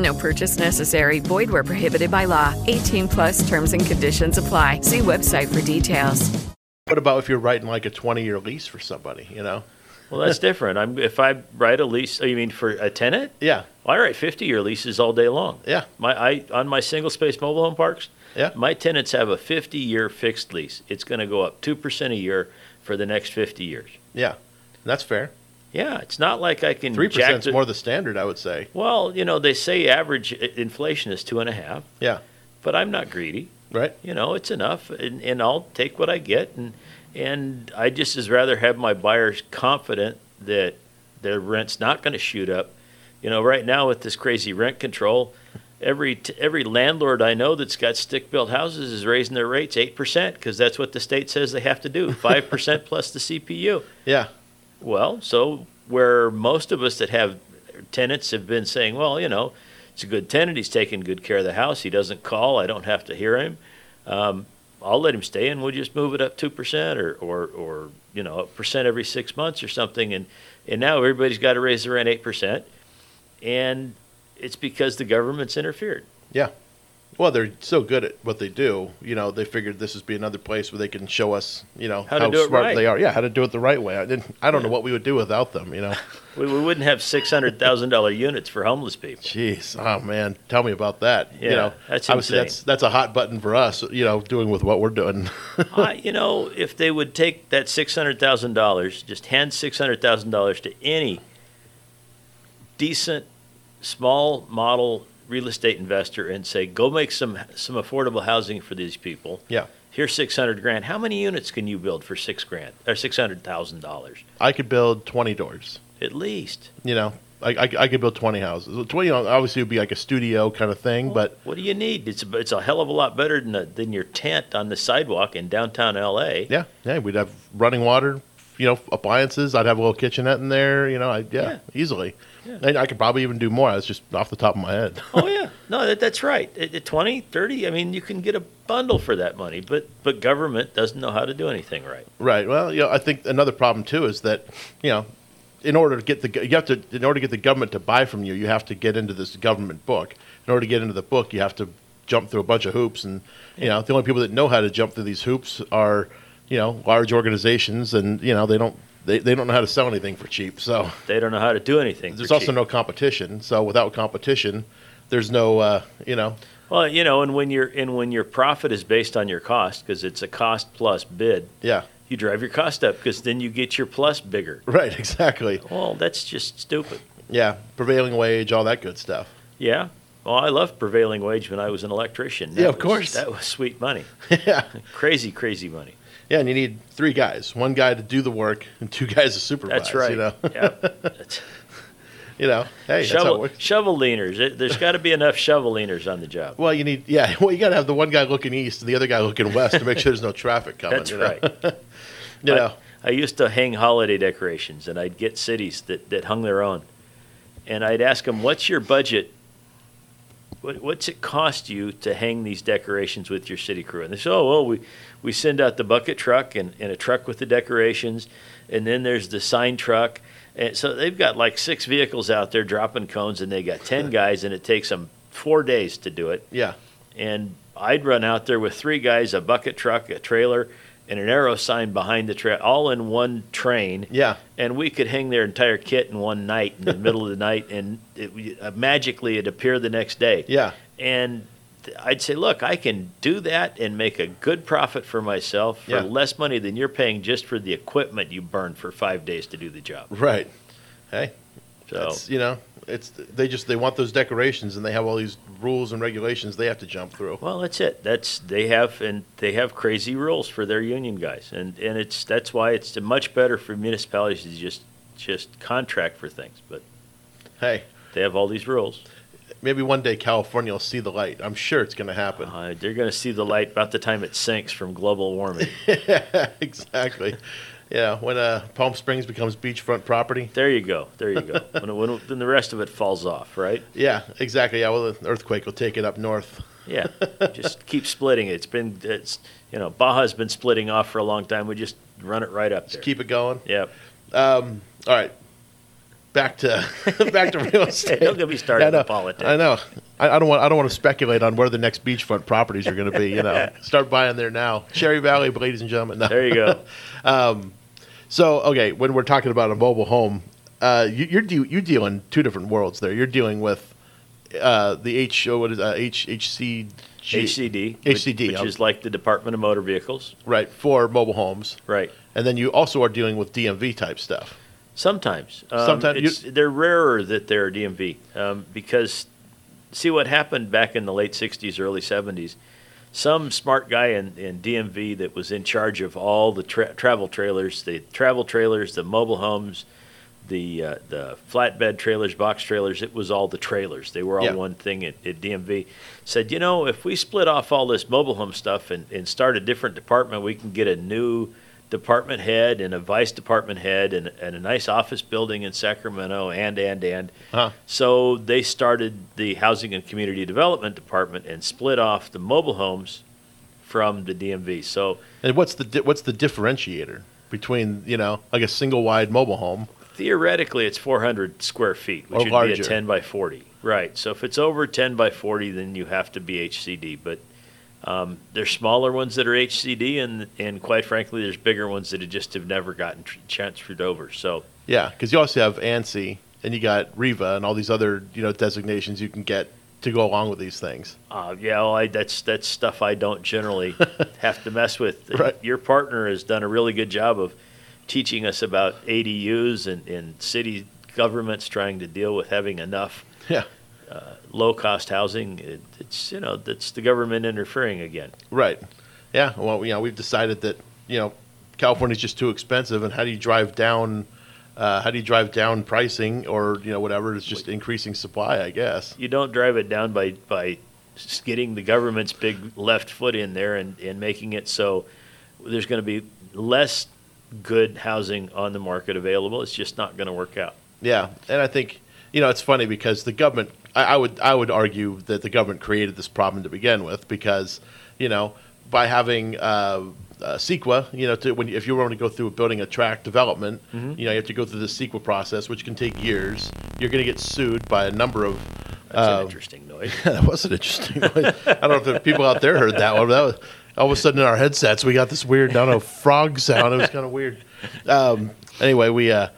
[0.00, 1.18] No purchase necessary.
[1.20, 2.54] Void where prohibited by law.
[2.66, 4.80] 18 plus terms and conditions apply.
[4.80, 6.30] See website for details.
[6.86, 9.28] what about if you're writing like a 20 year lease for somebody?
[9.30, 9.62] You know,
[10.08, 10.78] Well, that's different.
[10.78, 12.20] I'm if I write a lease.
[12.20, 13.32] Oh, you mean for a tenant?
[13.40, 13.64] Yeah.
[13.84, 15.60] Well, I write 50 year leases all day long.
[15.66, 15.84] Yeah.
[15.98, 18.08] My I on my single space mobile home parks.
[18.34, 18.52] Yeah.
[18.54, 20.82] My tenants have a 50 year fixed lease.
[20.88, 22.48] It's going to go up two percent a year
[22.82, 23.90] for the next 50 years.
[24.14, 24.36] yeah,
[24.84, 25.30] that's fair.
[25.72, 28.68] Yeah, it's not like I can Three percent is more the standard, I would say.
[28.74, 31.84] Well, you know, they say average inflation is two and a half.
[32.00, 32.18] Yeah.
[32.62, 33.48] But I'm not greedy.
[33.72, 33.94] Right.
[34.02, 36.72] You know, it's enough, and, and I'll take what I get, and
[37.14, 40.74] and I just as rather have my buyers confident that
[41.22, 42.70] their rent's not going to shoot up.
[43.22, 45.34] You know, right now with this crazy rent control,
[45.80, 49.94] every t- every landlord I know that's got stick-built houses is raising their rates eight
[49.94, 53.20] percent because that's what the state says they have to do, five percent plus the
[53.20, 53.84] CPI.
[54.04, 54.28] Yeah.
[54.80, 57.38] Well, so where most of us that have
[57.92, 59.52] tenants have been saying, well, you know,
[59.92, 60.56] it's a good tenant.
[60.56, 61.82] He's taking good care of the house.
[61.82, 62.58] He doesn't call.
[62.58, 63.58] I don't have to hear him.
[64.06, 64.46] Um,
[64.82, 67.90] I'll let him stay, and we'll just move it up two percent, or, or, or
[68.14, 70.14] you know, a percent every six months or something.
[70.14, 70.26] And
[70.66, 72.64] and now everybody's got to raise the rent eight percent,
[73.42, 73.94] and
[74.36, 76.06] it's because the government's interfered.
[76.32, 76.48] Yeah.
[77.18, 78.90] Well, they're so good at what they do.
[79.02, 81.86] You know, they figured this would be another place where they can show us, you
[81.88, 82.74] know, How it smart right.
[82.74, 82.98] they are.
[82.98, 83.98] Yeah, how to do it the right way.
[83.98, 84.34] I didn't.
[84.40, 85.74] I don't know what we would do without them.
[85.74, 85.94] You know.
[86.36, 89.22] We, we wouldn't have six hundred thousand dollar units for homeless people.
[89.24, 91.34] Jeez, oh man, tell me about that.
[91.42, 92.44] you know, that's obviously insane.
[92.46, 93.82] that's that's a hot button for us.
[93.82, 95.28] You know, doing with what we're doing.
[95.72, 99.76] I, you know, if they would take that six hundred thousand dollars, just hand six
[99.78, 101.20] hundred thousand dollars to any
[102.78, 103.26] decent
[103.80, 108.96] small model real estate investor and say, "Go make some some affordable housing for these
[108.96, 109.66] people." Yeah.
[109.92, 110.84] Here's six hundred grand.
[110.84, 114.52] How many units can you build for six grand or six hundred thousand dollars I
[114.52, 115.78] could build twenty doors.
[116.00, 116.70] at least?
[116.84, 117.12] You know,
[117.42, 118.86] I, I, I could build twenty houses.
[118.86, 121.56] Twenty, you know, obviously, it would be like a studio kind of thing, but What
[121.56, 122.06] do you need?
[122.06, 124.68] It's a, it's a hell of a lot better than a, than your tent on
[124.68, 126.46] the sidewalk in downtown L.A.
[126.48, 128.20] yeah, yeah, we'd have running water.
[128.58, 129.54] You know, appliances.
[129.54, 130.88] I'd have a little kitchenette in there.
[130.88, 132.14] You know, I yeah, easily.
[132.46, 133.70] And I could probably even do more.
[133.72, 135.00] That's just off the top of my head.
[135.14, 136.56] Oh yeah, no, that, that's right.
[136.56, 139.88] At, at 20, 30, I mean, you can get a bundle for that money, but
[140.02, 142.06] but government doesn't know how to do anything right.
[142.18, 142.46] Right.
[142.48, 144.46] Well, you know, I think another problem too is that,
[144.82, 145.06] you know,
[145.62, 147.78] in order to get the you have to in order to get the government to
[147.80, 150.14] buy from you, you have to get into this government book.
[150.46, 151.68] In order to get into the book, you have to
[152.06, 153.20] jump through a bunch of hoops, and
[153.56, 156.08] you know, the only people that know how to jump through these hoops are,
[156.48, 159.66] you know, large organizations, and you know, they don't they, they don't know how to
[159.66, 160.60] sell anything for cheap.
[160.60, 162.16] So They don't know how to do anything.
[162.16, 162.54] there's also cheap.
[162.54, 163.40] no competition.
[163.40, 164.64] So without competition,
[165.08, 166.36] there's no uh, you know,
[166.68, 169.86] Well, you know, and when your and when your profit is based on your cost
[169.86, 171.48] because it's a cost plus bid.
[171.62, 171.82] Yeah.
[172.08, 174.62] You drive your cost up because then you get your plus bigger.
[174.66, 175.60] right, exactly.
[175.70, 177.00] Well, that's just stupid.
[177.28, 179.28] Yeah, prevailing wage, all that good stuff.
[179.58, 179.88] Yeah.
[180.24, 182.52] Well, I loved prevailing wage when I was an electrician.
[182.54, 183.12] Yeah, of was- course.
[183.14, 184.04] That was sweet money.
[184.46, 184.64] yeah.
[184.92, 185.94] Crazy, crazy money.
[186.30, 187.54] Yeah, and you need three guys.
[187.56, 189.82] One guy to do the work and two guys to supervise.
[189.82, 190.12] That's right.
[190.12, 191.42] You know, Yep.
[192.38, 194.56] You know hey, that's how it shovel, shovel leaners.
[194.56, 196.54] There's got to be enough shovel leaners on the job.
[196.56, 197.34] Well, you need yeah.
[197.40, 199.52] Well, you got to have the one guy looking east and the other guy looking
[199.52, 200.96] west to make sure there's no traffic coming.
[200.96, 201.24] That's you know?
[201.24, 201.42] right.
[202.42, 202.72] you I- know,
[203.04, 206.80] I, used to hang holiday decorations, and I'd get cities that, that hung their own,
[207.66, 209.34] and I'd ask them, "What's your budget?
[210.62, 214.16] What, what's it cost you to hang these decorations with your city crew?" And they
[214.16, 214.80] say, "Oh, well, we
[215.22, 218.28] we send out the bucket truck and, and a truck with the decorations,
[218.68, 220.20] and then there's the sign truck."
[220.56, 224.10] And so they've got like six vehicles out there dropping cones, and they got ten
[224.10, 226.46] guys, and it takes them four days to do it.
[226.50, 226.74] yeah,
[227.16, 230.68] and I'd run out there with three guys, a bucket truck, a trailer,
[231.08, 234.06] and an arrow sign behind the trail, all in one train.
[234.10, 234.36] Yeah.
[234.58, 237.36] And we could hang their entire kit in one night, in the middle of the
[237.36, 240.44] night, and it, uh, magically it'd appear the next day.
[240.46, 240.72] Yeah.
[240.98, 241.46] And
[241.98, 245.90] I'd say, look, I can do that and make a good profit for myself for
[245.92, 246.02] Yeah.
[246.02, 249.56] less money than you're paying just for the equipment you burned for five days to
[249.56, 250.06] do the job.
[250.10, 250.48] right.
[251.10, 251.32] Hey,
[251.88, 255.16] So that's, you know, it's they just they want those decorations and they have all
[255.16, 257.38] these rules and regulations they have to jump through.
[257.40, 258.02] Well, that's it.
[258.02, 262.24] That's they have and they have crazy rules for their union guys, and and it's
[262.24, 264.82] that's why it's much better for municipalities to just
[265.16, 266.62] just contract for things.
[266.68, 266.82] But
[267.60, 267.82] Hey,
[268.14, 269.02] they have all these rules.
[269.62, 271.40] Maybe one day California will see the light.
[271.42, 272.48] I'm sure it's going to happen.
[272.48, 275.68] Uh, they're going to see the light about the time it sinks from global warming.
[276.60, 277.36] exactly.
[277.90, 280.48] Yeah, when uh, Palm Springs becomes beachfront property.
[280.54, 281.08] there you go.
[281.18, 281.60] There you go.
[281.80, 283.82] when, when, then the rest of it falls off, right?
[283.94, 284.80] Yeah, exactly.
[284.80, 286.62] Yeah, well, the earthquake will take it up north.
[286.86, 287.08] Yeah.
[287.52, 288.52] just keep splitting it.
[288.52, 289.40] It's been it's
[289.72, 291.66] you know Baja's been splitting off for a long time.
[291.66, 293.02] We just run it right up there.
[293.02, 293.60] Keep it going.
[293.66, 293.90] Yep.
[294.32, 295.32] Um, all right.
[296.32, 296.88] Back to
[297.32, 298.20] back to real estate.
[298.20, 299.44] Don't get me started I know, politics.
[299.44, 299.78] I know.
[300.20, 300.62] I, I don't want.
[300.62, 303.30] I don't want to speculate on where the next beachfront properties are going to be.
[303.30, 304.84] You know, start buying there now.
[304.92, 306.18] Cherry Valley, ladies and gentlemen.
[306.20, 306.28] No.
[306.28, 306.80] There you go.
[307.24, 307.72] um,
[308.28, 310.42] so okay, when we're talking about a mobile home,
[310.80, 313.12] uh, you, you're de- you're dealing two different worlds there.
[313.12, 313.92] You're dealing with
[314.60, 315.48] uh, the H.
[315.48, 316.86] oh, What is uh, H HC
[317.22, 320.36] HCD, which- HCD, which um, is like the Department of Motor Vehicles.
[320.46, 321.76] right for mobile homes.
[321.88, 322.12] Right.
[322.36, 324.56] And then you also are dealing with DMV type stuff.
[324.94, 325.64] Sometimes.
[325.70, 329.26] Um, Sometimes you- they're rarer that they're DMV um, because
[329.92, 332.54] see what happened back in the late 60s, early 70s.
[333.12, 337.26] Some smart guy in, in DMV that was in charge of all the tra- travel
[337.26, 339.84] trailers, the travel trailers, the mobile homes,
[340.46, 343.02] the uh, the flatbed trailers, box trailers.
[343.02, 344.12] It was all the trailers.
[344.12, 344.54] They were all Yeah.
[344.54, 345.86] one thing at, at DMV.
[346.24, 349.56] Said, you know, if we split off all this mobile home stuff and, and start
[349.56, 351.48] a different department, we can get a new
[351.90, 356.50] department head and a vice department head and, and a nice office building in Sacramento
[356.50, 357.32] and and and.
[357.50, 357.70] Huh.
[357.86, 363.22] So they started the housing and community development department and split off the mobile homes
[363.82, 364.84] from the DMV.
[364.84, 369.30] So And what's the di- what's the differentiator between you know like a single wide
[369.30, 369.88] mobile home?
[370.14, 373.64] theoretically it's 400 square feet, which Or would be a 10 by 40.
[373.82, 374.18] Right.
[374.18, 377.18] So if it's over 10 by 40, then you have to be HCD.
[377.24, 377.38] But
[378.04, 382.20] um, there's smaller ones that are HCD, and and quite frankly, there's bigger ones that
[382.20, 384.30] have just have never gotten tr- transferred over.
[384.30, 388.22] So Yeah, because you also have ANSI and you got Riva and all these other
[388.34, 389.68] you know designations you can get
[390.02, 391.16] to go along with these things.
[391.30, 393.94] Uh, yeah, well, I, that's that's stuff I don't generally
[394.38, 395.30] have to mess with.
[395.30, 395.56] Right.
[395.62, 397.54] Your partner has done a really good job of
[398.06, 403.64] teaching us about ADUs and, and city governments trying to deal with having enough Yeah.
[404.10, 405.58] Uh, low cost housing.
[405.58, 408.32] It, it's you know that's the government interfering again.
[408.50, 408.80] Right.
[409.32, 409.52] Yeah.
[409.56, 411.32] Well, you know, we've decided that you know
[411.78, 414.26] California's just too expensive, and how do you drive down?
[414.76, 417.34] Uh, how do you drive down pricing, or you know, whatever?
[417.34, 419.14] It's just increasing supply, I guess.
[419.18, 420.78] You don't drive it down by by
[421.44, 425.04] getting the government's big left foot in there and, and making it so
[425.62, 427.06] there's going to be less
[427.62, 429.60] good housing on the market available.
[429.60, 430.74] It's just not going to work out.
[431.02, 432.00] Yeah, and I think
[432.32, 433.70] you know it's funny because the government.
[433.94, 437.26] I, I would I would argue that the government created this problem to begin with
[437.28, 437.80] because
[438.18, 438.54] you know
[438.90, 440.02] by having uh,
[440.42, 442.86] uh, CEQA, you know, to, when you, if you want to go through building a
[442.86, 444.18] track development, Mhm.
[444.18, 446.72] you know, you have to go through the CEQA process, which can take years.
[446.98, 448.58] You're going to get sued by a number of.
[449.10, 450.12] That's an uh, interesting noise.
[450.24, 451.54] that was an interesting noise.
[451.66, 453.28] I don't know if the people out there heard that one.
[453.28, 455.74] But that was all of a sudden in our headsets we got this weird, I
[455.74, 456.92] don't know, frog sound.
[456.94, 457.62] It was kind of weird.
[458.06, 459.48] Um, anyway, we uh,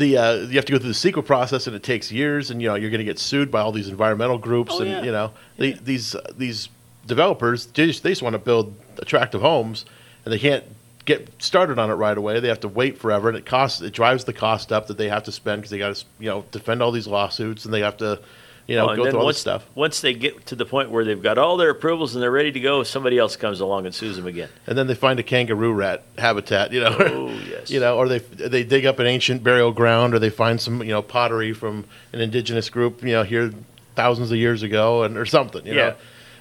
[0.00, 2.60] the uh, you have to go through the CEQA process, and it takes years, and
[2.60, 5.02] you know you're going to get sued by all these environmental groups, Oh, and yeah.
[5.02, 6.68] you know the, these uh, these
[7.06, 9.84] developers they just, they just want to build attractive homes,
[10.24, 10.64] and they can't
[11.04, 12.40] get started on it right away.
[12.40, 15.08] They have to wait forever, and it costs it drives the cost up that they
[15.08, 17.80] have to spend because they got to you know defend all these lawsuits, and they
[17.80, 18.20] have to
[18.70, 19.66] you know Oh, go through all once, this stuff.
[19.74, 22.52] Once they get to the point where they've got all their approvals and they're ready
[22.52, 24.48] to go, somebody else comes along and sues them again.
[24.66, 26.96] and then they find a kangaroo rat habitat, you know.
[26.98, 27.70] Oh, yes.
[27.70, 30.80] you know, or they they dig up an ancient burial ground, or they find some
[30.82, 33.52] you know pottery from an indigenous group, you know, here
[33.96, 35.66] thousands of years ago, and or something.
[35.66, 35.86] You Yeah.
[35.90, 35.94] know,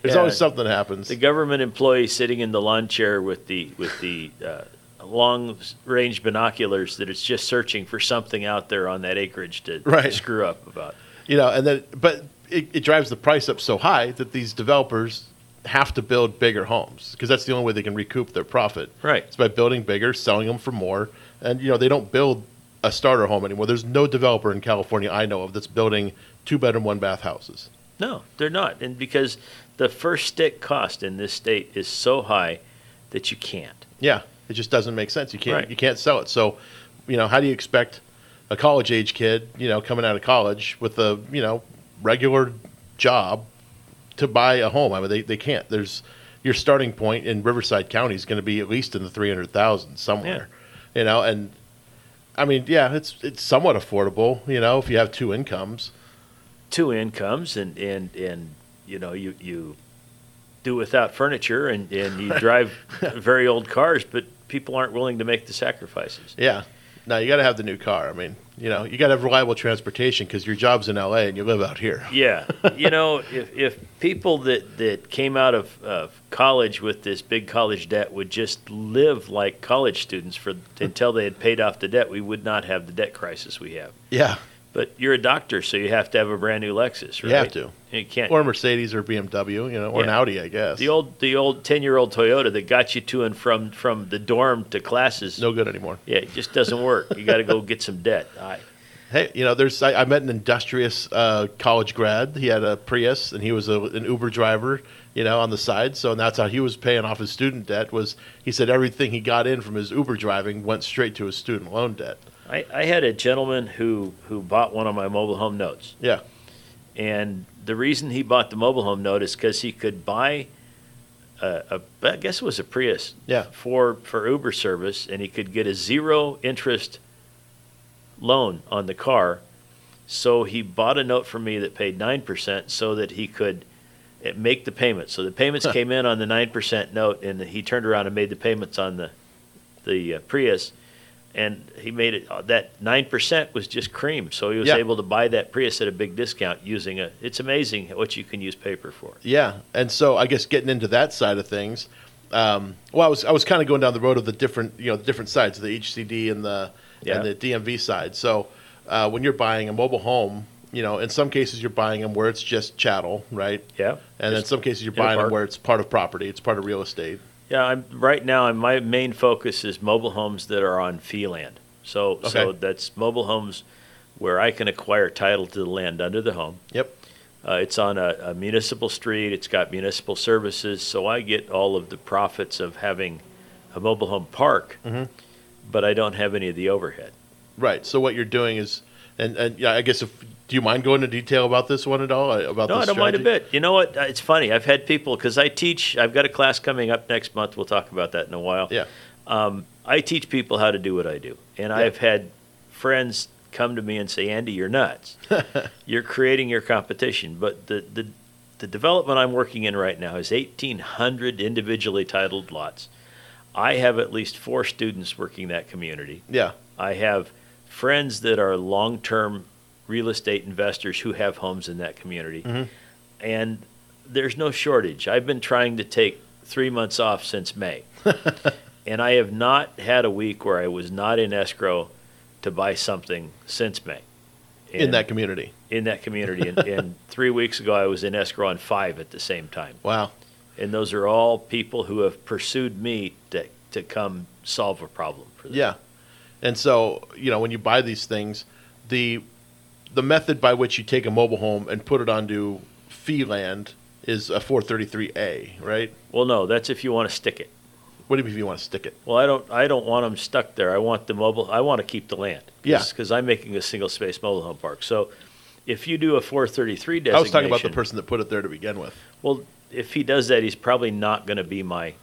[0.03, 0.19] there's Yeah.
[0.21, 1.07] always something that happens.
[1.09, 4.61] The government employee sitting in the lawn chair with the with the uh,
[5.03, 9.79] long range binoculars that is just searching for something out there on that acreage to,
[9.79, 10.13] to Right.
[10.13, 10.93] screw up about.
[11.29, 14.51] You know, and then but it, it drives the price up so high that these
[14.51, 15.25] developers
[15.65, 18.89] have to build bigger homes because that's the only way they can recoup their profit.
[19.03, 19.23] Right.
[19.23, 21.09] It's by building bigger, selling them for more,
[21.39, 22.43] and you know they don't build
[22.83, 23.67] a starter home anymore.
[23.67, 26.13] There's no developer in California I know of that's building
[26.45, 27.69] two bedroom, one bath houses.
[27.99, 29.37] No, they're not, and because
[29.77, 32.59] the first stick cost in this state is so high
[33.11, 33.85] that you can't.
[33.99, 35.33] Yeah, it just doesn't make sense.
[35.33, 35.69] You can't Right.
[35.69, 36.29] you can't sell it.
[36.29, 36.57] So,
[37.07, 37.99] you know, how do you expect
[38.49, 41.61] a college age kid, you know, coming out of college with a you know
[42.01, 42.53] regular
[42.97, 43.45] job
[44.17, 44.93] to buy a home?
[44.93, 45.67] I mean, they, they can't.
[45.69, 46.03] There's
[46.43, 49.29] your starting point in Riverside County is going to be at least in the three
[49.29, 50.49] hundred thousand somewhere,
[50.95, 51.51] you know, and
[52.39, 55.91] I mean, yeah, it's it's somewhat affordable, you know, if you have two incomes.
[56.69, 58.55] Two incomes, and and and
[58.87, 59.75] you know you you
[60.63, 62.71] do without furniture, and and you drive
[63.17, 66.33] very old cars, but people aren't willing to make the sacrifices.
[66.37, 66.63] Yeah.
[67.09, 68.07] Now you got to have the new car.
[68.07, 71.27] I mean, you know, you got to have reliable transportation because your job's in L.A.
[71.27, 72.05] and you live out here.
[72.11, 72.45] Yeah,
[72.75, 77.47] you know, if, if people that, that came out of uh, college with this big
[77.47, 81.87] college debt would just live like college students for until they had paid off the
[81.87, 83.91] debt, we would not have the debt crisis we have.
[84.11, 84.37] Yeah.
[84.79, 87.23] But you're a doctor, so you have to have a brand new Lexus, right?
[87.25, 87.69] You have to.
[87.91, 88.31] You can't.
[88.31, 90.79] Or Mercedes or BMW, you know, or an Audi, I guess.
[90.79, 94.07] The old the old ten year old Toyota that got you to and from from
[94.07, 95.37] the dorm to classes.
[95.37, 95.99] No good anymore.
[96.05, 97.07] Yeah, it just doesn't work.
[97.17, 98.29] You got to go get some debt.
[98.39, 98.59] I,
[99.11, 102.37] Hey, you know, there's I, I met an industrious uh, college grad.
[102.37, 104.81] He had a Prius, and he was a, an Uber driver.
[105.13, 105.97] You know, on the side.
[105.97, 107.91] So and that's how he was paying off his student debt.
[107.91, 108.15] Was
[108.45, 111.73] he said everything he got in from his Uber driving went straight to his student
[111.73, 112.17] loan debt.
[112.49, 115.95] I, I had a gentleman who who bought one of my mobile home notes.
[116.01, 116.21] Yeah.
[116.95, 120.47] And the reason he bought the mobile home note is because he could buy
[121.41, 123.43] a, a, I guess it was a Prius Yeah.
[123.43, 126.99] for, for Uber service, and he could get a zero interest
[128.19, 129.39] loan on the car.
[130.07, 133.63] So he bought a note from me that paid 9% so that he could
[134.25, 135.13] uh, make the payments.
[135.13, 138.29] So the payments came in on the 9% note, and he turned around and made
[138.29, 139.11] the payments on the,
[139.85, 140.71] the uh, Prius.
[141.35, 144.31] And he made it, uh, that 9% was just cream.
[144.31, 144.77] So he was Yeah.
[144.77, 148.23] able to buy that Prius at a big discount using a, it's amazing what you
[148.23, 149.13] can use paper for.
[149.21, 151.87] Yeah, and so I guess getting into that side of things,
[152.31, 154.73] um, well, I was I was kind of going down the road of the different
[154.79, 156.71] you know the different sides, the HCD and the
[157.03, 157.15] Yeah.
[157.17, 158.15] and the DMV side.
[158.15, 158.47] So
[158.87, 162.13] uh, when you're buying a mobile home, you know, in some cases you're buying them
[162.13, 163.63] where it's just chattel, right?
[163.77, 163.95] Yeah.
[164.19, 166.65] And in some cases you're buying them where it's part of property, it's part of
[166.65, 167.19] real estate.
[167.49, 168.45] Yeah, I'm right now.
[168.45, 171.59] I'm, my main focus is mobile homes that are on fee land.
[171.83, 173.63] So, so that's mobile homes
[174.19, 176.59] where I can acquire title to the land under the home.
[176.71, 176.95] Yep.
[177.47, 179.33] Uh, it's on a, a municipal street.
[179.33, 183.21] It's got municipal services, so I get all of the profits of having
[183.73, 185.07] a mobile home park, Mhm.
[185.71, 187.13] but I don't have any of the overhead.
[187.57, 187.85] Right.
[187.85, 188.81] So what you're doing is,
[189.17, 192.01] and, and yeah, I guess if do you mind going into detail about this one
[192.01, 192.31] at all?
[192.31, 193.47] About No, I don't mind a bit.
[193.51, 193.95] You know what?
[193.95, 194.51] Uh, It's funny.
[194.51, 195.95] I've had people because I teach.
[195.95, 197.55] I've got a class coming up next month.
[197.55, 198.67] We'll talk about that in a while.
[198.71, 198.85] Yeah.
[199.27, 202.31] Um, I teach people how to do what I do, and I've had
[202.71, 205.17] friends come to me and say, "Andy, you're nuts.
[205.85, 208.07] you're creating your competition." But the the
[208.57, 212.89] the development I'm working in right now is 1,800 individually titled lots.
[213.55, 216.23] I have at least four students working that community.
[216.29, 216.51] Yeah.
[216.77, 217.29] I have
[217.67, 219.45] friends that are long term
[219.89, 222.43] real estate investors who have homes in that community.
[222.43, 222.67] Mhm.
[223.19, 223.57] And
[224.07, 225.07] there's no shortage.
[225.07, 227.83] I've been trying to take three months off since May.
[228.87, 231.89] and I have not had a week where I was not in escrow
[232.43, 233.99] to buy something since May.
[234.71, 235.51] in that community.
[235.71, 236.47] in that community.
[236.47, 239.75] And, and three weeks ago, I was in escrow on five at the same time.
[239.83, 240.11] Wow.
[240.57, 245.27] And those are all people who have pursued me to, to come solve a problem
[245.37, 245.57] for them.
[245.57, 245.73] Yeah.
[246.41, 248.45] And so, you know, when you buy these things,
[248.87, 249.21] the
[249.93, 253.73] the method by which you take a mobile home and put it onto fee land
[254.03, 255.93] is a 433A, right?
[256.11, 257.49] Well, no, that's if you want to stick it.
[258.07, 258.97] What do you mean if you want to stick it?
[259.05, 259.49] Well, I don't.
[259.51, 260.73] I don't want them stuck there.
[260.73, 261.51] I want the mobile.
[261.51, 262.43] I want to keep the land.
[262.63, 262.83] Yeah.
[262.89, 264.81] Because I'm making a single space mobile home park.
[264.81, 265.09] So,
[265.67, 268.29] if you do a 433 designation, I was talking about the person that put it
[268.31, 268.95] there to begin with.
[269.21, 271.93] Well, if he does that, he's probably not going to be my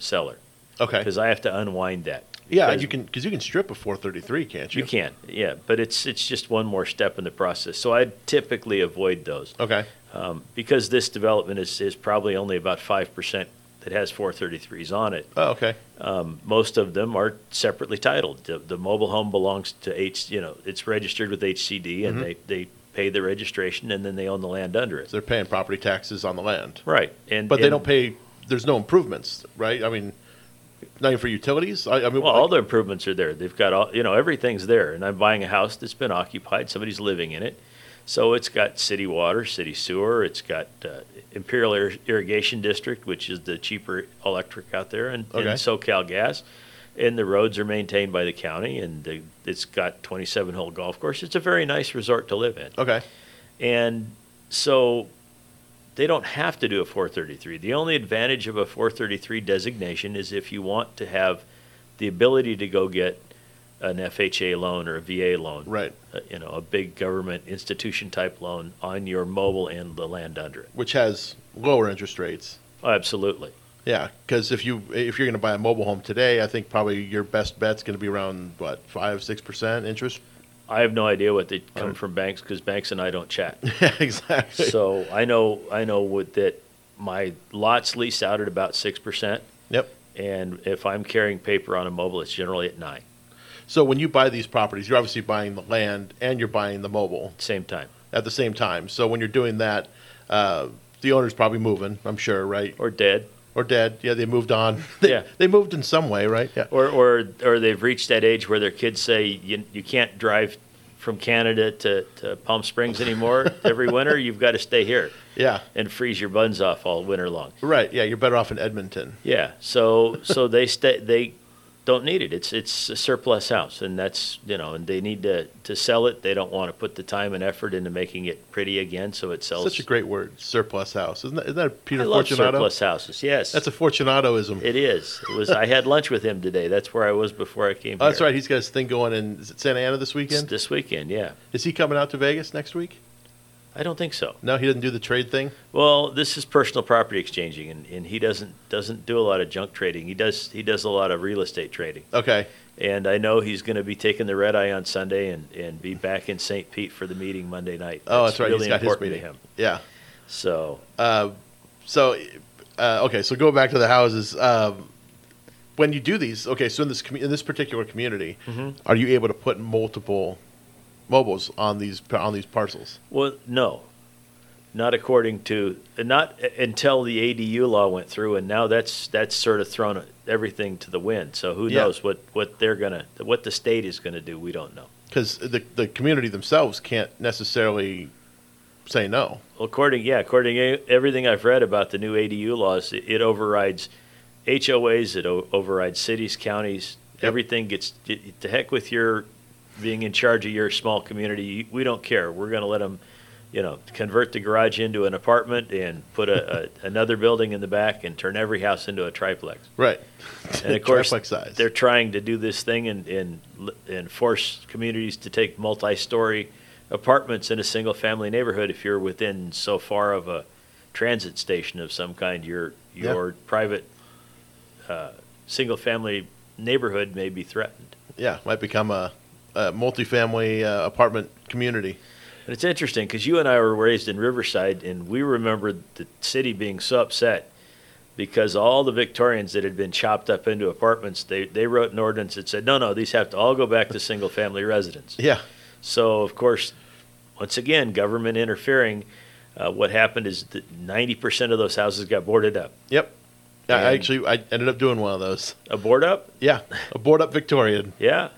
[0.00, 0.38] seller.
[0.80, 0.98] Okay.
[0.98, 2.24] Because I have to unwind that.
[2.50, 4.82] Yeah, Because you can because you can strip a 433, can't you?
[4.82, 7.78] You can, yeah, but it's it's just one more step in the process.
[7.78, 9.54] So I typically avoid those.
[9.58, 9.86] Okay.
[10.12, 13.48] Um, because this development is, is probably only about five percent
[13.82, 15.26] that has 433s on it.
[15.36, 15.74] Oh, okay.
[15.98, 18.44] Um, most of them are separately titled.
[18.44, 20.30] The, the mobile home belongs to H.
[20.30, 22.20] You know, it's registered with HCD, and Mhm.
[22.22, 25.06] they they pay the registration, and then they own the land under it.
[25.10, 26.82] So they're paying property taxes on the land.
[26.84, 28.16] Right, and but they don't pay.
[28.48, 29.82] There's no improvements, right?
[29.84, 30.12] I mean,
[31.00, 31.86] not even for utilities.
[31.86, 33.34] I, I mean, Well, all the improvements are there.
[33.34, 34.92] They've got all, you know, everything's there.
[34.92, 36.70] And I'm buying a house that's been occupied.
[36.70, 37.58] Somebody's living in it.
[38.06, 40.24] So it's got city water, city sewer.
[40.24, 41.00] It's got uh,
[41.32, 46.42] Imperial Ir- Irrigation District, which is the cheaper electric out there, and, and SoCal Gas.
[46.96, 50.98] And the roads are maintained by the county, and the, it's got 27 hole golf
[50.98, 51.22] course.
[51.22, 52.72] It's a very nice resort to live in.
[52.76, 53.00] Okay.
[53.60, 54.10] And
[54.48, 55.06] so
[56.00, 57.58] they don't have to do a 433.
[57.58, 61.42] The only advantage of a 433 designation is if you want to have
[61.98, 63.22] the ability to go get
[63.82, 65.92] an FHA loan or a VA loan, right?
[66.14, 70.38] Uh, you know, a big government institution type loan on your mobile and the land
[70.38, 70.70] under it.
[70.72, 72.58] which has lower interest rates.
[72.82, 73.52] Oh, absolutely.
[73.84, 76.70] Yeah, because if you if you're going to buy a mobile home today, I think
[76.70, 80.20] probably your best bet's going to be around what five six percent interest.
[80.70, 83.58] I have no idea what they come from banks because banks and I don't chat.
[84.00, 84.66] Exactly.
[84.66, 86.62] So I know I know what that
[86.96, 89.42] my lots lease out at about six percent.
[89.70, 89.92] Yep.
[90.16, 93.02] And if I'm carrying paper on a mobile, it's generally at nine.
[93.66, 96.88] So when you buy these properties, you're obviously buying the land and you're buying the
[96.88, 97.88] mobile same time.
[98.12, 98.88] At the same time.
[98.88, 99.88] So when you're doing that,
[100.28, 100.68] uh,
[101.00, 101.98] the owner's probably moving.
[102.04, 102.74] I'm sure, right?
[102.78, 103.26] Or dead.
[103.60, 103.98] Or dead.
[104.02, 104.82] Yeah, they moved on.
[105.00, 105.22] They, Yeah.
[105.38, 106.50] they moved in some way, right?
[106.56, 106.66] Yeah.
[106.70, 110.56] Or, or, or they've reached that age where their kids say you, you can't drive
[110.96, 114.18] from Canada to, to Palm Springs anymore every winter.
[114.18, 115.10] You've got to stay here.
[115.36, 115.60] Yeah.
[115.74, 117.52] And freeze your buns off all winter long.
[117.60, 117.92] Right.
[117.92, 119.16] Yeah, you're better off in Edmonton.
[119.22, 119.52] Yeah.
[119.60, 121.34] So so they stay they
[121.90, 122.32] don't need it.
[122.32, 126.06] It's it's a surplus house, and that's you know, and they need to to sell
[126.06, 126.22] it.
[126.22, 129.30] They don't want to put the time and effort into making it pretty again, so
[129.32, 129.64] it sells.
[129.64, 131.24] Such a great word, surplus house.
[131.24, 132.52] Isn't that, isn't that a Peter I love Fortunato?
[132.58, 133.22] surplus houses.
[133.22, 134.60] Yes, That's a Fortunatoism.
[134.62, 135.20] it is.
[135.28, 135.50] It was.
[135.50, 136.68] I had lunch with him today.
[136.68, 137.98] That's where I was before I came.
[138.00, 138.34] Oh, that's right.
[138.34, 140.48] He's got his thing going in Santa Ana this weekend.
[140.48, 141.32] This weekend, yeah.
[141.52, 142.98] Is he coming out to Vegas next week?
[143.74, 144.34] I don't think so.
[144.42, 145.52] No, he doesn't do the trade thing.
[145.72, 149.48] Well, this is personal property exchanging, and, and he doesn't doesn't do a lot of
[149.48, 150.06] junk trading.
[150.06, 152.02] He does he does a lot of real estate trading.
[152.12, 152.46] Okay.
[152.78, 155.82] And I know he's going to be taking the red eye on Sunday and, and
[155.82, 156.70] be back in St.
[156.70, 158.00] Pete for the meeting Monday night.
[158.06, 158.46] Oh, that's right.
[158.46, 159.20] Really He's got his important meeting.
[159.22, 159.36] to him.
[159.58, 159.78] Yeah.
[160.28, 161.30] So, uh,
[161.84, 162.16] so
[162.78, 163.22] uh, okay.
[163.22, 164.34] So go back to the houses.
[164.36, 164.88] Um,
[165.76, 166.68] when you do these, okay.
[166.68, 168.76] So in this commu- in this particular community, Mhm.
[168.86, 170.38] are you able to put multiple
[171.10, 172.98] mobiles on these on these parcels?
[173.10, 173.82] Well, no,
[174.72, 179.60] not according to not until the ADU law went through, and now that's that's sort
[179.60, 181.34] of thrown everything to the wind.
[181.36, 181.82] So who Yeah.
[181.82, 184.38] knows what what they're gonna what the state is gonna do?
[184.38, 184.86] We don't know.
[185.08, 188.10] Because the the community themselves can't necessarily
[188.86, 189.40] say no.
[189.58, 193.20] Well, according yeah, according to everything I've read about the new ADU laws, it, it
[193.20, 193.88] overrides
[194.46, 196.96] HOAs, it o- overrides cities, counties.
[197.22, 199.26] Everything gets to heck with your
[199.80, 201.66] being in charge of your small community.
[201.70, 202.30] We don't care.
[202.32, 202.98] We're going to let them,
[203.52, 207.60] you know, convert the garage into an apartment and put a, a another building in
[207.60, 209.60] the back and turn every house into a triplex.
[209.76, 210.00] Right.
[210.64, 211.12] And of course,
[211.56, 213.40] they're trying to do this thing and, and
[213.88, 216.50] and force communities to take multi-story
[216.90, 218.68] apartments in a single-family neighborhood.
[218.70, 220.44] If you're within so far of a
[220.92, 223.12] transit station of some kind, your Yeah.
[223.12, 223.84] your private
[224.88, 225.12] uh,
[225.46, 226.26] single-family
[226.58, 227.94] neighborhood may be threatened.
[228.16, 229.12] Yeah, might become a,
[229.54, 231.98] a multifamily uh, apartment community.
[232.46, 236.06] And it's interesting because you and I were raised in Riverside, and we remember the
[236.20, 237.50] city being so upset
[238.16, 241.98] because all the Victorians that had been chopped up into apartments, they, they wrote an
[241.98, 245.16] ordinance that said, no, no, these have to all go back to single family residence.
[245.18, 245.40] Yeah.
[245.80, 246.72] So, of course,
[247.38, 249.04] once again, government interfering,
[249.56, 252.72] uh, what happened is that 90% of those houses got boarded up.
[252.88, 253.12] Yep.
[253.68, 255.54] I actually I ended up doing one of those.
[255.70, 256.30] A board up?
[256.40, 256.60] Yeah,
[256.92, 257.92] a board up Victorian.
[257.98, 258.30] Yeah.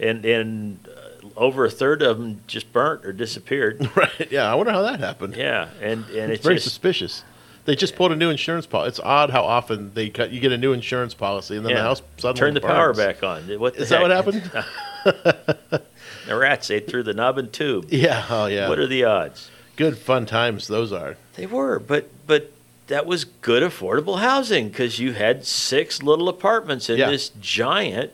[0.00, 3.88] And, and uh, over a third of them just burnt or disappeared.
[3.96, 4.30] right.
[4.30, 5.36] Yeah, I wonder how that happened.
[5.36, 5.68] Yeah.
[5.80, 7.24] And, and It's it's very just, suspicious.
[7.64, 8.88] They just pulled a new insurance policy.
[8.88, 10.32] It's odd how often they cut.
[10.32, 13.22] You get a new insurance policy, and then the house suddenly Turn the power back
[13.22, 13.44] on.
[13.60, 14.42] What Is that what happened?
[15.04, 15.82] the
[16.36, 17.86] rats ate through the knob and tube.
[17.90, 18.24] Yeah.
[18.28, 18.68] Oh, yeah.
[18.68, 19.50] What are the odds?
[19.76, 21.16] Good fun times those are.
[21.34, 22.52] They were, but but
[22.88, 27.10] that was good affordable housing because you had six little apartments in Yeah.
[27.10, 28.12] this giant.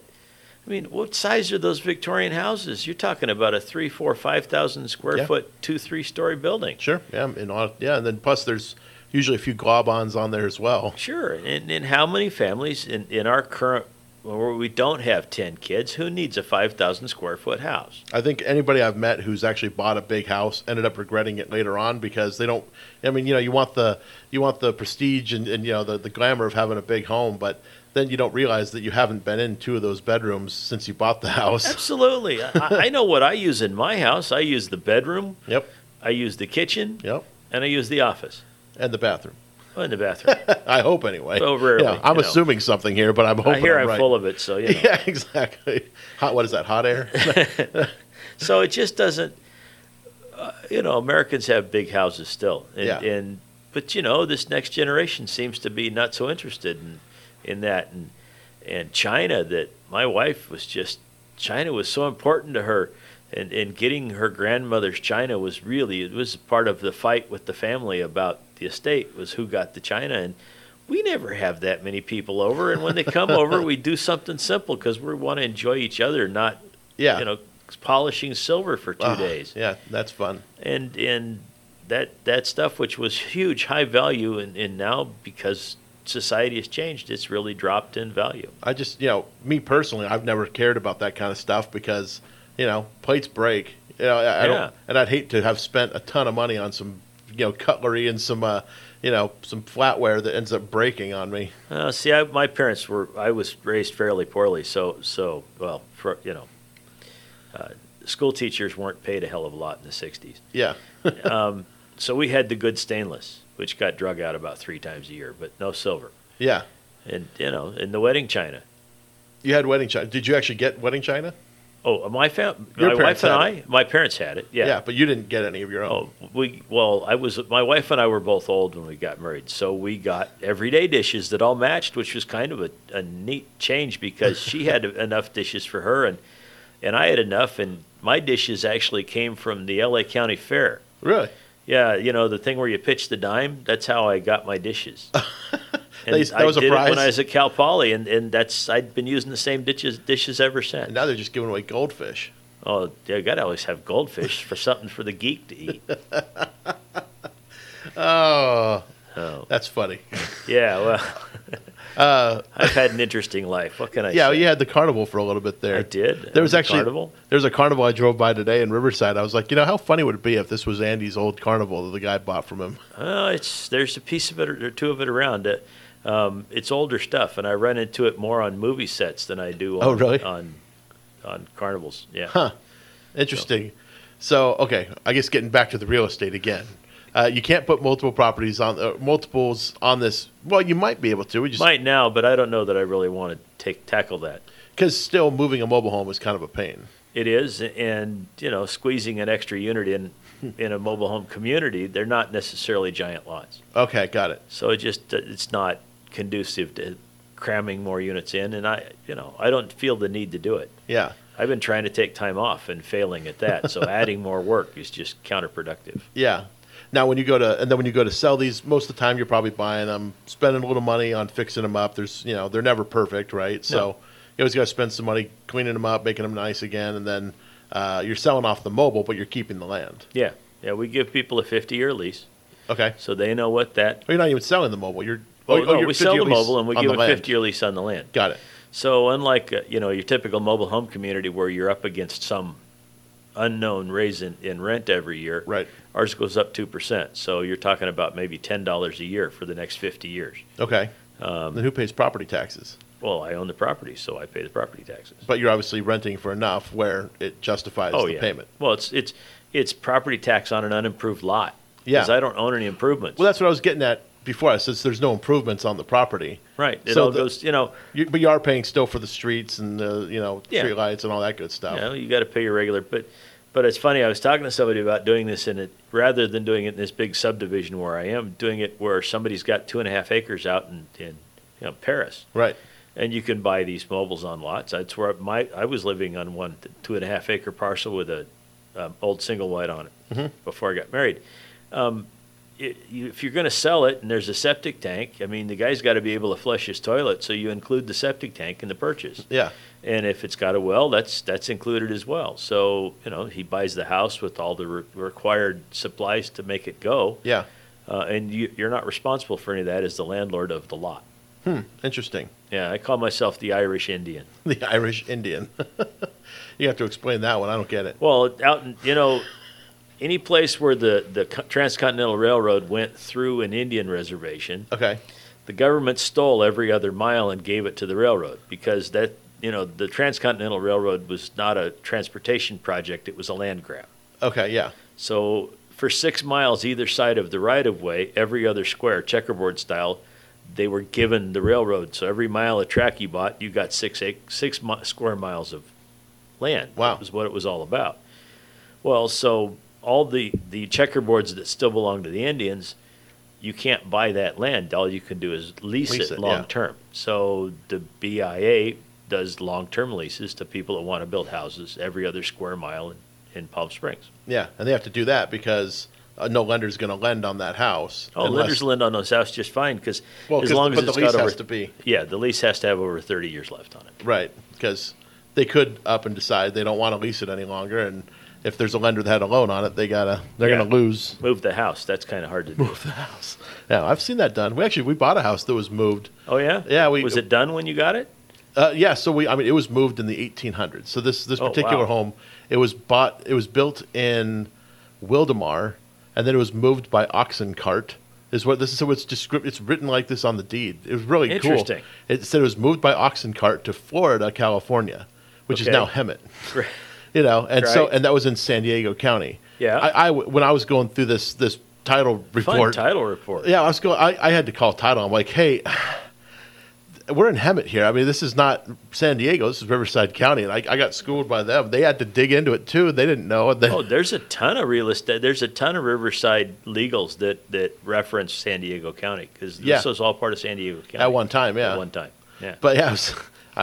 [0.65, 2.85] I mean, what size are those Victorian houses?
[2.85, 5.25] You're talking about a three, four, five thousand square Yeah.
[5.25, 6.77] foot, two, three story building.
[6.77, 7.01] Sure.
[7.11, 7.25] Yeah.
[7.35, 8.75] And all, yeah, and then plus there's
[9.11, 10.93] usually a few globons on there as well.
[10.95, 11.33] Sure.
[11.33, 13.85] And, and how many families in, in our current
[14.21, 18.03] where we don't have ten kids, who needs a five thousand square foot house?
[18.13, 21.49] I think anybody I've met who's actually bought a big house ended up regretting it
[21.49, 22.65] later on because they don't.
[23.01, 23.97] I mean, you know, you want the
[24.29, 27.05] you want the prestige and, and you know the, the glamour of having a big
[27.05, 27.63] home, but
[27.93, 30.93] then you don't realize that you haven't been in two of those bedrooms since you
[30.93, 31.69] bought the house.
[31.69, 32.41] Absolutely.
[32.43, 32.51] I,
[32.85, 34.31] I know what I use in my house.
[34.31, 35.37] I use the bedroom.
[35.47, 35.67] Yep.
[36.01, 36.99] I use the kitchen.
[37.03, 37.23] Yep.
[37.51, 38.43] And I use the office.
[38.77, 39.35] And the bathroom.
[39.75, 40.35] Oh, in the bathroom.
[40.67, 41.39] I hope anyway.
[41.39, 42.27] Well, rarely, Yeah, I'm you know.
[42.27, 43.97] assuming something here, but I'm hoping I hear I'm I'm right.
[43.99, 44.79] full of it, so you know.
[44.83, 45.85] Yeah, exactly.
[46.19, 46.35] Hot.
[46.35, 46.65] What is that?
[46.65, 47.09] Hot air.
[48.37, 49.35] so it just doesn't.
[50.35, 52.99] Uh, you know, Americans have big houses still, and, Yeah.
[53.01, 53.39] and
[53.73, 56.99] but you know, this next generation seems to be not so interested in
[57.43, 58.09] in that, and
[58.65, 59.43] and China.
[59.43, 60.99] That my wife was just
[61.37, 62.91] China was so important to her,
[63.33, 67.45] and and getting her grandmother's China was really it was part of the fight with
[67.45, 70.35] the family about the estate was who got the China and.
[70.87, 74.39] We never have that many people over, and when they come over, we do something
[74.39, 76.57] simple because we want to enjoy each other, not
[76.97, 77.19] Yeah.
[77.19, 77.37] you know
[77.81, 79.53] polishing silver for two Ah, days.
[79.55, 80.41] Yeah, that's fun.
[80.59, 81.41] And and
[81.89, 85.77] that that stuff which was huge, high value, and, and now because
[86.09, 88.49] society has changed, it's really dropped in value.
[88.63, 92.21] I just, you know, me personally, I've never cared about that kind of stuff because,
[92.57, 93.75] you know, plates break.
[93.97, 94.47] You know, I, I Yeah.
[94.47, 97.51] don't, and I'd hate to have spent a ton of money on some, you know,
[97.51, 98.61] cutlery and some, uh,
[99.01, 101.51] you know, some flatware that ends up breaking on me.
[101.69, 103.07] Uh, see, I, my parents were.
[103.17, 106.47] I was raised fairly poorly, so so well, for you know,
[107.55, 107.69] uh,
[108.05, 110.39] school teachers weren't paid a hell of a lot in the '60s.
[110.51, 110.73] Yeah.
[111.23, 111.65] um,
[111.99, 115.35] so we had the good stainless, which got drug out about three times a year,
[115.37, 116.11] but no silver.
[116.37, 116.63] Yeah.
[117.05, 118.63] And you know, in the wedding china.
[119.41, 120.07] You had wedding china.
[120.07, 121.33] Did you actually get wedding china?
[121.85, 124.49] Oh, uh, my fam, Your my wife and I, my parents had it.
[124.51, 124.67] Yeah.
[124.67, 126.09] Yeah, but you didn't get any of your own.
[126.21, 129.21] Oh, we well, I was my wife and I were both old when we got
[129.21, 133.01] married, so we got everyday dishes that all matched, which was kind of a, a
[133.01, 136.17] neat change because she had enough dishes for her and
[136.81, 140.03] and I had enough, and my dishes actually came from the L.A.
[140.03, 140.81] County Fair.
[141.01, 141.29] Really?
[141.69, 143.61] Yeah, you know the thing where you pitch the dime.
[143.63, 145.11] That's how I got my dishes.
[146.05, 146.89] And They- that I was a did it prize?
[146.89, 149.97] when I was at Cal Poly, and, and that's I'd been using the same dishes
[149.99, 150.85] dishes ever since.
[150.85, 152.31] And now they're just giving away goldfish.
[152.65, 155.83] Oh, you got to always have goldfish for something for the geek to eat.
[157.97, 158.83] Oh,
[159.17, 159.45] Oh.
[159.49, 159.99] that's funny.
[160.47, 161.01] Yeah, well,
[161.97, 163.77] Uh, I've had an interesting life.
[163.77, 164.17] What can I say?
[164.17, 164.37] yeah, say?
[164.37, 165.79] you had the carnival for a little bit there.
[165.79, 166.31] I did.
[166.33, 167.11] There was The actually carnival?
[167.27, 169.17] There was a carnival I drove by today in Riverside.
[169.17, 171.41] I was like, you know, how funny would it be if this was Andy's old
[171.41, 172.79] carnival that the guy bought from him?
[172.95, 175.45] Uh, it's there's a piece of it or two of it around.
[175.45, 175.57] Uh,
[176.05, 179.51] um, it's older stuff, and I run into it more on movie sets than I
[179.51, 179.81] do.
[179.81, 180.21] On, Oh, really?
[180.23, 180.53] On
[181.25, 182.27] on carnivals, yeah.
[182.27, 182.51] Huh.
[183.13, 183.73] Interesting.
[184.19, 186.65] So, okay, I guess getting back to the real estate again.
[187.13, 190.29] Uh, you can't put multiple properties on uh, multiples on this.
[190.45, 191.41] Well, you might be able to.
[191.41, 194.19] We just Might now, but I don't know that I really want to take tackle
[194.19, 194.41] that.
[194.75, 196.87] because still moving a mobile home is kind of a pain.
[197.13, 200.11] It is, and you know, squeezing an extra unit in
[200.57, 203.61] in a mobile home community, they're not necessarily giant lots.
[203.75, 204.41] Okay, got it.
[204.47, 205.79] So it just uh, it's not
[206.11, 206.95] conducive to
[207.35, 210.55] cramming more units in, and I you know I don't feel the need to do
[210.55, 210.69] it.
[210.87, 211.13] Yeah.
[211.37, 214.77] I've been trying to take time off and failing at that, so adding more work
[214.77, 216.01] is just counterproductive.
[216.13, 216.45] Yeah.
[216.91, 218.95] Now, when you go to and then when you go to sell these, most of
[218.95, 221.95] the time you're probably buying them, spending a little money on fixing them up.
[221.95, 223.63] There's you know they're never perfect, right?
[223.63, 223.87] So No.
[224.37, 227.05] you always got to spend some money cleaning them up, making them nice again, and
[227.05, 227.33] then
[227.71, 230.05] uh, you're selling off the mobile, but you're keeping the land.
[230.13, 230.31] Yeah,
[230.63, 232.25] yeah, we give people a 50-year lease.
[232.69, 232.93] Okay.
[232.97, 234.03] So they know what that.
[234.07, 235.03] Well, you're not even selling the mobile.
[235.03, 237.39] You're Oh, oh, no, you're we sell the mobile and we give a 50 year
[237.39, 238.11] lease on the land.
[238.13, 238.37] Got it.
[238.71, 242.55] So unlike uh, you know your typical mobile home community where you're up against some
[243.35, 245.67] unknown raise in, in rent every year, right?
[245.95, 247.17] Ours goes up two percent.
[247.17, 250.37] So you're talking about maybe ten dollars a year for the next 50 years.
[250.59, 250.89] Okay.
[251.21, 252.77] Um, then who pays property taxes?
[253.01, 255.17] Well, I own the property, so I pay the property taxes.
[255.25, 258.19] But you're obviously renting for enough where it justifies oh the yeah.
[258.19, 258.47] payment.
[258.59, 259.13] Well, it's it's
[259.53, 261.55] it's property tax on an unimproved lot.
[261.85, 261.99] Yeah.
[261.99, 263.17] Because I don't own any improvements.
[263.17, 264.03] Well, that's what I was getting at
[264.33, 264.57] before.
[264.59, 266.39] Said there's no improvements on the property.
[266.57, 266.79] Right.
[266.85, 267.43] It So all the- goes.
[267.43, 267.71] You know.
[267.93, 270.61] You, but you are paying still for the streets and the you know Yeah.
[270.61, 271.75] street lights and all that good stuff.
[271.75, 272.81] You know, you got to pay your regular.
[272.81, 273.05] But
[273.51, 274.03] but it's funny.
[274.03, 276.77] I was talking to somebody about doing this in it rather than doing it in
[276.77, 280.11] this big subdivision where I am, doing it where somebody's got two and a half
[280.11, 281.15] acres out in in
[281.59, 282.25] you know Perris.
[282.33, 282.55] Right.
[282.95, 284.71] And you can buy these mobiles on lots.
[284.73, 288.09] That's where my I was living on one two and a half acre parcel with
[288.09, 288.25] a
[288.75, 290.31] um, old single wide on it Mhm.
[290.45, 291.19] before I got married.
[291.71, 292.05] Um,
[292.59, 295.47] it, you, if you're going to sell it and there's a septic tank, I mean,
[295.47, 298.33] the guy's got to be able to flush his toilet, so you include the septic
[298.33, 299.25] tank in the purchase.
[299.29, 299.51] Yeah.
[299.83, 302.35] And if it's got a well, that's that's included as well.
[302.35, 306.67] So you know, he buys the house with all the re- required supplies to make
[306.67, 307.17] it go.
[307.23, 307.45] Yeah.
[307.87, 310.75] Uh, and you, you're not responsible for any of that as the landlord of the
[310.75, 311.03] lot.
[311.45, 311.61] Hmm.
[311.81, 312.29] Interesting.
[312.51, 314.25] Yeah, I call myself the Irish Indian.
[314.43, 315.49] The Irish Indian.
[316.57, 317.49] you have to explain that one.
[317.49, 317.95] I don't get it.
[317.99, 319.21] Well, out in, you know,
[320.01, 324.67] any place where the the transcontinental railroad went through an Indian reservation.
[324.71, 324.99] Okay.
[325.45, 329.51] The government stole every other mile and gave it to the railroad because that you
[329.51, 333.87] know the transcontinental railroad was not a transportation project; it was a land grab.
[334.21, 334.51] Okay.
[334.51, 334.71] Yeah.
[334.95, 339.59] So for six miles either side of the right of way, every other square, checkerboard
[339.59, 339.99] style,
[340.53, 341.95] they were given the railroad.
[341.95, 345.63] So every mile of track you bought, you got six mi- square miles of
[346.39, 346.71] land.
[346.75, 347.97] Wow, that was what it was all about.
[348.83, 352.75] Well, so all the the checkerboards that still belong to the Indians,
[353.41, 354.73] you can't buy that land.
[354.73, 356.45] All you can do is lease, Lease it, it, long yeah.
[356.47, 356.75] term.
[356.91, 358.75] So the BIA
[359.07, 362.91] does long term leases to people that want to build houses every other square mile
[362.91, 362.97] in,
[363.33, 364.09] in Palm Springs.
[364.27, 367.37] Yeah, and they have to do that because uh, no lender's going to lend on
[367.37, 368.11] that house.
[368.15, 370.85] Oh, unless- lenders lend on those houses just fine because Well, as long as but
[370.85, 371.71] the lease got over has to be.
[371.85, 374.05] yeah, the lease has to have over thirty years left on it.
[374.05, 374.93] Right, because
[375.35, 378.03] they could up and decide they don't want to lease it any longer, and
[378.43, 380.57] if there's a lender that had a loan on it, they gotta they're Yeah.
[380.57, 381.15] going to lose.
[381.21, 381.83] Move the house.
[381.85, 382.63] That's kind of hard to do.
[382.63, 383.37] Move the house.
[383.69, 384.55] Yeah, I've seen that done.
[384.55, 386.09] We actually we bought a house that was moved.
[386.27, 388.07] Oh yeah, Yeah, we was it done when you got it?
[388.55, 390.87] Uh, yeah, so we I mean it was moved in the 1800s.
[390.87, 391.85] So this this Oh, particular wow.
[391.87, 392.13] home,
[392.49, 394.47] it was bought it was built in
[395.05, 395.73] Wildomar,
[396.15, 397.95] and then it was moved by oxen cart.
[398.31, 398.77] Is what this is.
[398.77, 399.47] So it's descript.
[399.47, 400.77] It's written like this on the deed.
[400.85, 401.77] It was really Interesting.
[401.77, 401.85] cool.
[402.15, 405.07] It said it was moved by oxen cart to Florida, California,
[405.47, 406.19] which is now Hemet.
[406.55, 406.67] Right.
[407.13, 409.39] You know, and so and that was in San Diego County.
[409.57, 409.77] Yeah.
[409.77, 412.73] I, I when I was going through this this title Fun report.
[412.73, 413.47] title report.
[413.47, 413.99] Yeah, I was going.
[413.99, 415.03] I, I had to call title.
[415.03, 415.61] I'm like, hey,
[417.09, 417.85] we're in Hemet here.
[417.85, 419.47] I mean, this is not San Diego.
[419.47, 421.71] This is Riverside County, and I, I got schooled by them.
[421.71, 422.91] They had to dig into it too.
[422.91, 423.53] They didn't know.
[423.55, 425.21] They, Oh, there's a ton of real estate.
[425.21, 429.77] There's a ton of Riverside legals that that reference San Diego County because Yeah.
[429.77, 431.71] this was all part of San Diego County At one time, yeah.
[431.73, 432.55] At one time, yeah.
[432.61, 433.15] But yeah, I, was,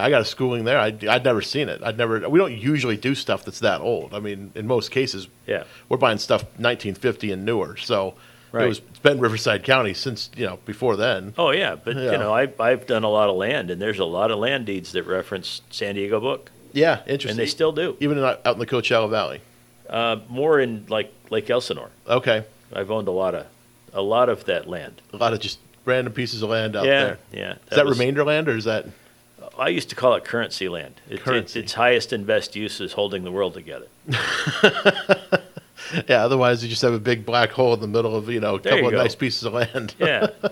[0.02, 0.78] I got a schooling there.
[0.78, 1.82] I, I'd never seen it.
[1.82, 2.28] I'd never.
[2.28, 4.14] We don't usually do stuff that's that old.
[4.14, 5.64] I mean, in most cases, Yeah.
[5.88, 7.76] we're buying stuff 1950 and newer.
[7.76, 8.14] So
[8.52, 8.64] Right.
[8.64, 11.34] it was it's been Riverside County since you know before then.
[11.36, 12.12] Oh yeah, but Yeah.
[12.12, 14.66] you know, I, I've done a lot of land, and there's a lot of land
[14.66, 16.50] deeds that reference San Diego book.
[16.72, 17.30] Yeah, interesting.
[17.30, 17.96] And they still do.
[18.00, 19.40] Even in, out in the Coachella Valley.
[19.90, 21.90] Uh, more in like Lake Elsinore.
[22.08, 22.44] Okay.
[22.72, 23.46] I've owned a lot of
[23.92, 25.00] a lot of that land.
[25.12, 27.18] A lot of just random pieces of land out Yeah, there.
[27.32, 27.52] yeah.
[27.52, 28.86] Is That that, was- remainder land or is that?
[29.58, 31.00] I used to call it currency land.
[31.08, 31.60] It, Currency.
[31.60, 33.86] Its, its highest and best use is holding the world together.
[36.08, 36.24] Yeah.
[36.24, 38.60] Otherwise, you just have a big black hole in the middle of you know a
[38.60, 38.98] There couple of go.
[39.02, 39.94] nice pieces of land.
[39.98, 40.28] Yeah.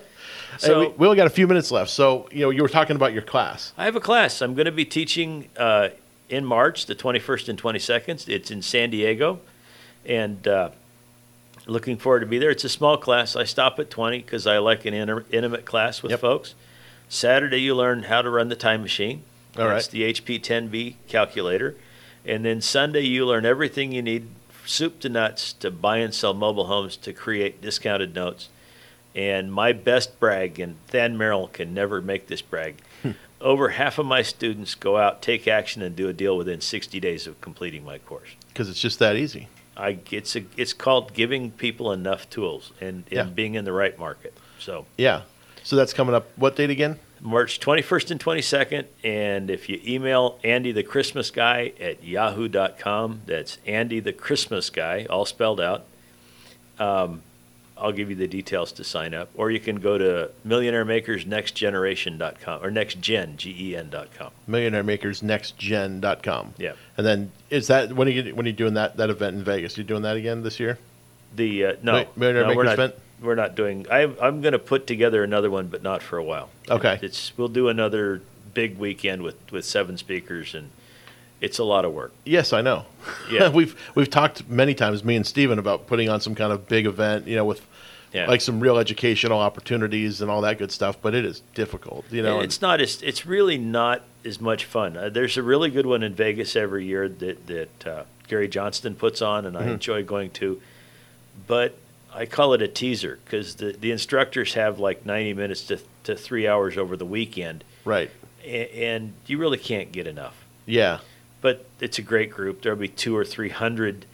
[0.61, 2.69] Hey, So- we, we only got a few minutes left, so you know you were
[2.69, 3.73] talking about your class.
[3.77, 4.41] I have a class.
[4.41, 5.89] I'm going to be teaching uh,
[6.29, 8.29] in March, the 21st and 22nd.
[8.29, 9.41] It's in San Diego,
[10.07, 10.71] and uh,
[11.67, 12.51] looking forward to be there.
[12.51, 13.35] It's a small class.
[13.35, 16.55] I stop at 20 because I like an inter- intimate class with folks.
[17.09, 19.23] Saturday, you learn how to run the time machine.
[19.57, 19.93] All That's right.
[19.93, 21.77] the HP 10B calculator.
[22.25, 24.29] And then Sunday, you learn everything you need,
[24.67, 28.49] soup to nuts, to buy and sell mobile homes to create discounted notes.
[29.15, 33.13] And my best brag, and Than Merrill can never make this brag, hmm.
[33.41, 36.99] over half of my students go out, take action, and do a deal within 60
[36.99, 38.31] days of completing my course.
[38.49, 39.49] Because it's just that easy.
[39.77, 43.25] I, it's, a, it's called giving people enough tools and, and Yeah.
[43.25, 44.37] being in the right market.
[44.59, 45.23] So Yeah.
[45.65, 46.29] So that's coming up.
[46.37, 46.99] What date again?
[47.21, 48.85] March 21st and 22nd.
[49.03, 55.07] And if you email Andy the Christmas Guy at yahoo.com, that's Andy the Christmas Guy,
[55.09, 55.87] all spelled out.
[56.79, 57.23] Um,
[57.79, 59.31] I'll give you the details to sign up.
[59.35, 64.31] Or you can go to millionairemakersnextgeneration.com or nextgen, G-E-N dot com.
[64.49, 66.55] MillionaireMakersNextGen.com.
[66.59, 66.75] Yeah.
[66.97, 69.45] And then is that when are you when are you doing that that event in
[69.45, 69.77] Vegas?
[69.77, 70.79] You're doing that again this year?
[71.35, 72.95] The uh, no, Mi- Millionaire no, Makers event?
[73.21, 73.87] We're not doing.
[73.91, 76.51] I, I'm going to put together another one, but not for a while.
[76.71, 76.99] Okay.
[77.03, 78.21] It's we'll do another
[78.53, 80.71] big weekend with with seven speakers, and
[81.41, 82.13] it's a lot of work.
[82.25, 82.87] Yes, I know.
[83.31, 83.49] Yeah.
[83.55, 86.87] we've we've talked many times, me and Steven, about putting on some kind of big
[86.87, 87.65] event, you know, with
[88.13, 88.27] Yeah.
[88.27, 90.97] like some real educational opportunities and all that good stuff.
[91.01, 92.37] But it is difficult, you know.
[92.37, 94.97] And it's not as it's really not as much fun.
[94.97, 98.95] Uh, there's a really good one in Vegas every year that that uh, Gary Johnston
[98.97, 99.75] puts on, and I Mhm.
[99.75, 100.61] enjoy going to.
[101.47, 101.77] But
[102.15, 106.15] I call it a teaser because the the instructors have like 90 minutes to to
[106.17, 108.11] three hours over the weekend, right?
[108.45, 110.37] And, and you really can't get enough.
[110.67, 110.99] yeah,
[111.41, 112.63] But it's a great group.
[112.63, 114.07] There'll be two or three hundred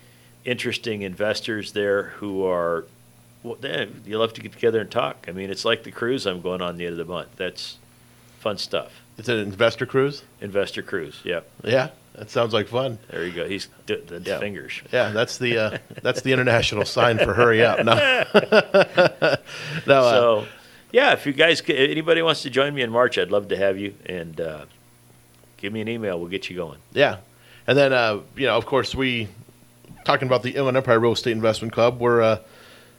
[0.44, 2.84] interesting investors there who are.
[3.42, 3.56] Well,
[4.04, 5.24] you'll have to get together and talk.
[5.26, 7.30] I mean, it's like the cruise I'm going on the end of the month.
[7.36, 7.78] That's
[8.38, 8.92] fun stuff.
[9.16, 10.22] it's an investor cruise.
[10.42, 11.20] Investor cruise.
[11.24, 11.40] Yeah.
[11.64, 11.88] Yeah,
[12.20, 12.98] that sounds like fun.
[13.10, 13.48] There you go.
[13.48, 14.38] He's d- the Yeah.
[14.38, 14.80] fingers.
[14.92, 17.78] Yeah, that's the uh, that's the international sign for hurry up.
[17.84, 17.94] No,
[19.86, 20.00] no.
[20.02, 20.46] uh, so,
[20.92, 23.78] yeah, if you guys, anybody wants to join me in March, I'd love to have
[23.78, 23.94] you.
[24.06, 24.64] And uh,
[25.56, 26.18] give me an email.
[26.20, 26.78] We'll get you going.
[26.92, 27.18] Yeah,
[27.66, 29.28] and then uh, you know, of course, we
[30.04, 32.00] talking about the Inland Empire Real Estate Investment Club.
[32.00, 32.38] We're uh,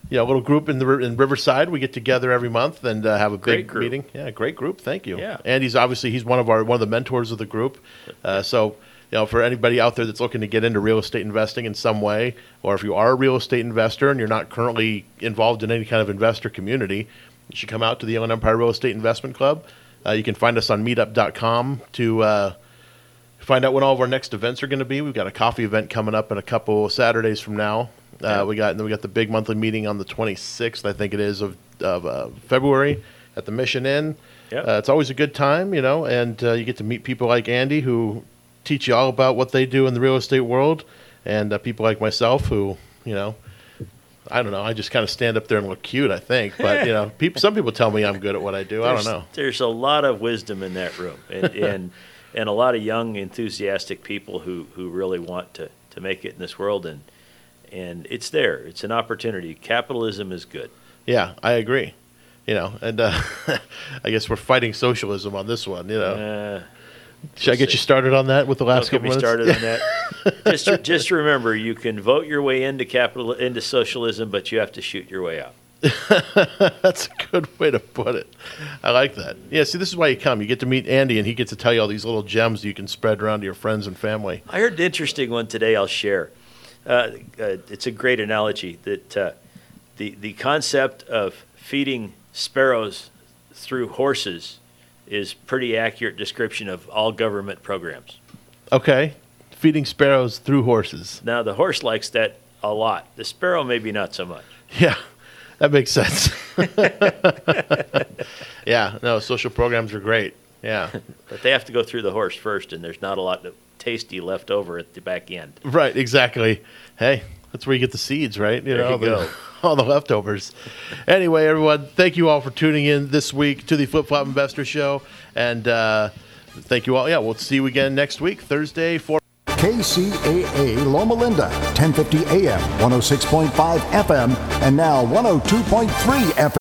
[0.10, 1.70] you know a little group in the in Riverside.
[1.70, 3.84] We get together every month and uh, have a Great big group.
[3.84, 4.06] meeting.
[4.14, 4.82] Yeah, great group.
[4.82, 5.20] Thank you.
[5.20, 5.38] Yeah.
[5.46, 7.78] and he's obviously he's one of our one of the mentors of the group.
[8.24, 8.76] Uh, so.
[9.12, 11.74] You know, for anybody out there that's looking to get into real estate investing in
[11.74, 15.64] some way, or if you are a real estate investor and you're not currently involved
[15.64, 17.10] in any kind of investor community,
[17.50, 19.66] you should come out to the Inland Empire Real Estate Investment Club.
[20.06, 22.54] Uh, you can find us on meetup.com to uh,
[23.40, 25.02] find out when all of our next events are going to be.
[25.02, 27.90] We've got a coffee event coming up in a couple of Saturdays from now.
[28.22, 30.94] Uh, we got and then we got the big monthly meeting on the 26th, I
[30.94, 33.04] think it is of of uh, February
[33.36, 34.16] at the Mission Inn.
[34.52, 34.68] Yep.
[34.68, 37.28] Uh, it's always a good time, you know, and uh, you get to meet people
[37.28, 38.24] like Andy who
[38.64, 40.84] teach you all about what they do in the real estate world,
[41.26, 43.36] and uh, people like myself who, you know,
[44.30, 44.62] I don't know.
[44.62, 46.54] I just kind of stand up there and look cute, I think.
[46.58, 47.42] But you know, people.
[47.42, 48.84] Some people tell me I'm good at what I do.
[48.84, 49.24] I don't know.
[49.34, 51.92] There's a lot of wisdom in that room, and and,
[52.34, 56.34] and a lot of young, enthusiastic people who, who really want to, to make it
[56.34, 57.02] in this world, and
[57.72, 58.58] and it's there.
[58.58, 59.54] It's an opportunity.
[59.56, 60.70] Capitalism is good.
[61.06, 61.94] Yeah, I agree.
[62.46, 63.22] You know, and uh,
[64.04, 65.90] I guess we're fighting socialism on this one.
[65.90, 66.64] You know, Uh,
[67.36, 69.20] should I get you started on that with the last couple minutes?
[69.20, 69.82] started on that.
[70.46, 74.72] just just remember, you can vote your way into capital into socialism, but you have
[74.74, 75.54] to shoot your way out.
[76.84, 78.28] That's a good way to put it.
[78.84, 79.38] I like that.
[79.50, 80.40] Yeah, see, this is why you come.
[80.40, 82.64] You get to meet Andy, and he gets to tell you all these little gems
[82.64, 84.44] you can spread around to your friends and family.
[84.48, 85.76] I heard an interesting one today.
[85.76, 86.30] I'll share.
[86.86, 89.32] Uh, uh, it's a great analogy that uh,
[89.98, 93.10] the the concept of feeding sparrows
[93.54, 94.60] through horses
[95.12, 98.18] is pretty accurate description of all government programs.
[98.72, 99.14] Okay,
[99.52, 101.22] feeding sparrows through horses.
[101.24, 103.08] Now the horse likes that a lot.
[103.18, 104.46] The sparrow maybe not so much.
[104.80, 104.96] Yeah,
[105.60, 106.30] that makes sense.
[108.66, 110.34] yeah, no, social programs are great.
[110.64, 110.90] Yeah,
[111.30, 113.54] But they have to go through the horse first, and there's not a lot of
[113.80, 115.60] tasty left over at the back end.
[115.64, 116.62] right, exactly.
[117.00, 118.64] Hey, that's where you get the seeds, right?
[118.64, 119.30] You There know, you go.
[119.64, 120.54] all the leftovers.
[121.08, 124.66] anyway, everyone, thank you all for tuning in this week to the Flip Flop Investor
[124.66, 125.02] Show.
[125.36, 126.10] And uh,
[126.52, 127.10] Thank you all.
[127.10, 129.20] Yeah, we'll see you again next week, Thursday, 4.
[129.48, 131.48] KCAA Loma Linda,
[131.78, 135.88] 1050 AM, 106.5 FM, and now 102.3
[136.32, 136.61] FM.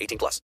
[0.01, 0.39] 18 plus.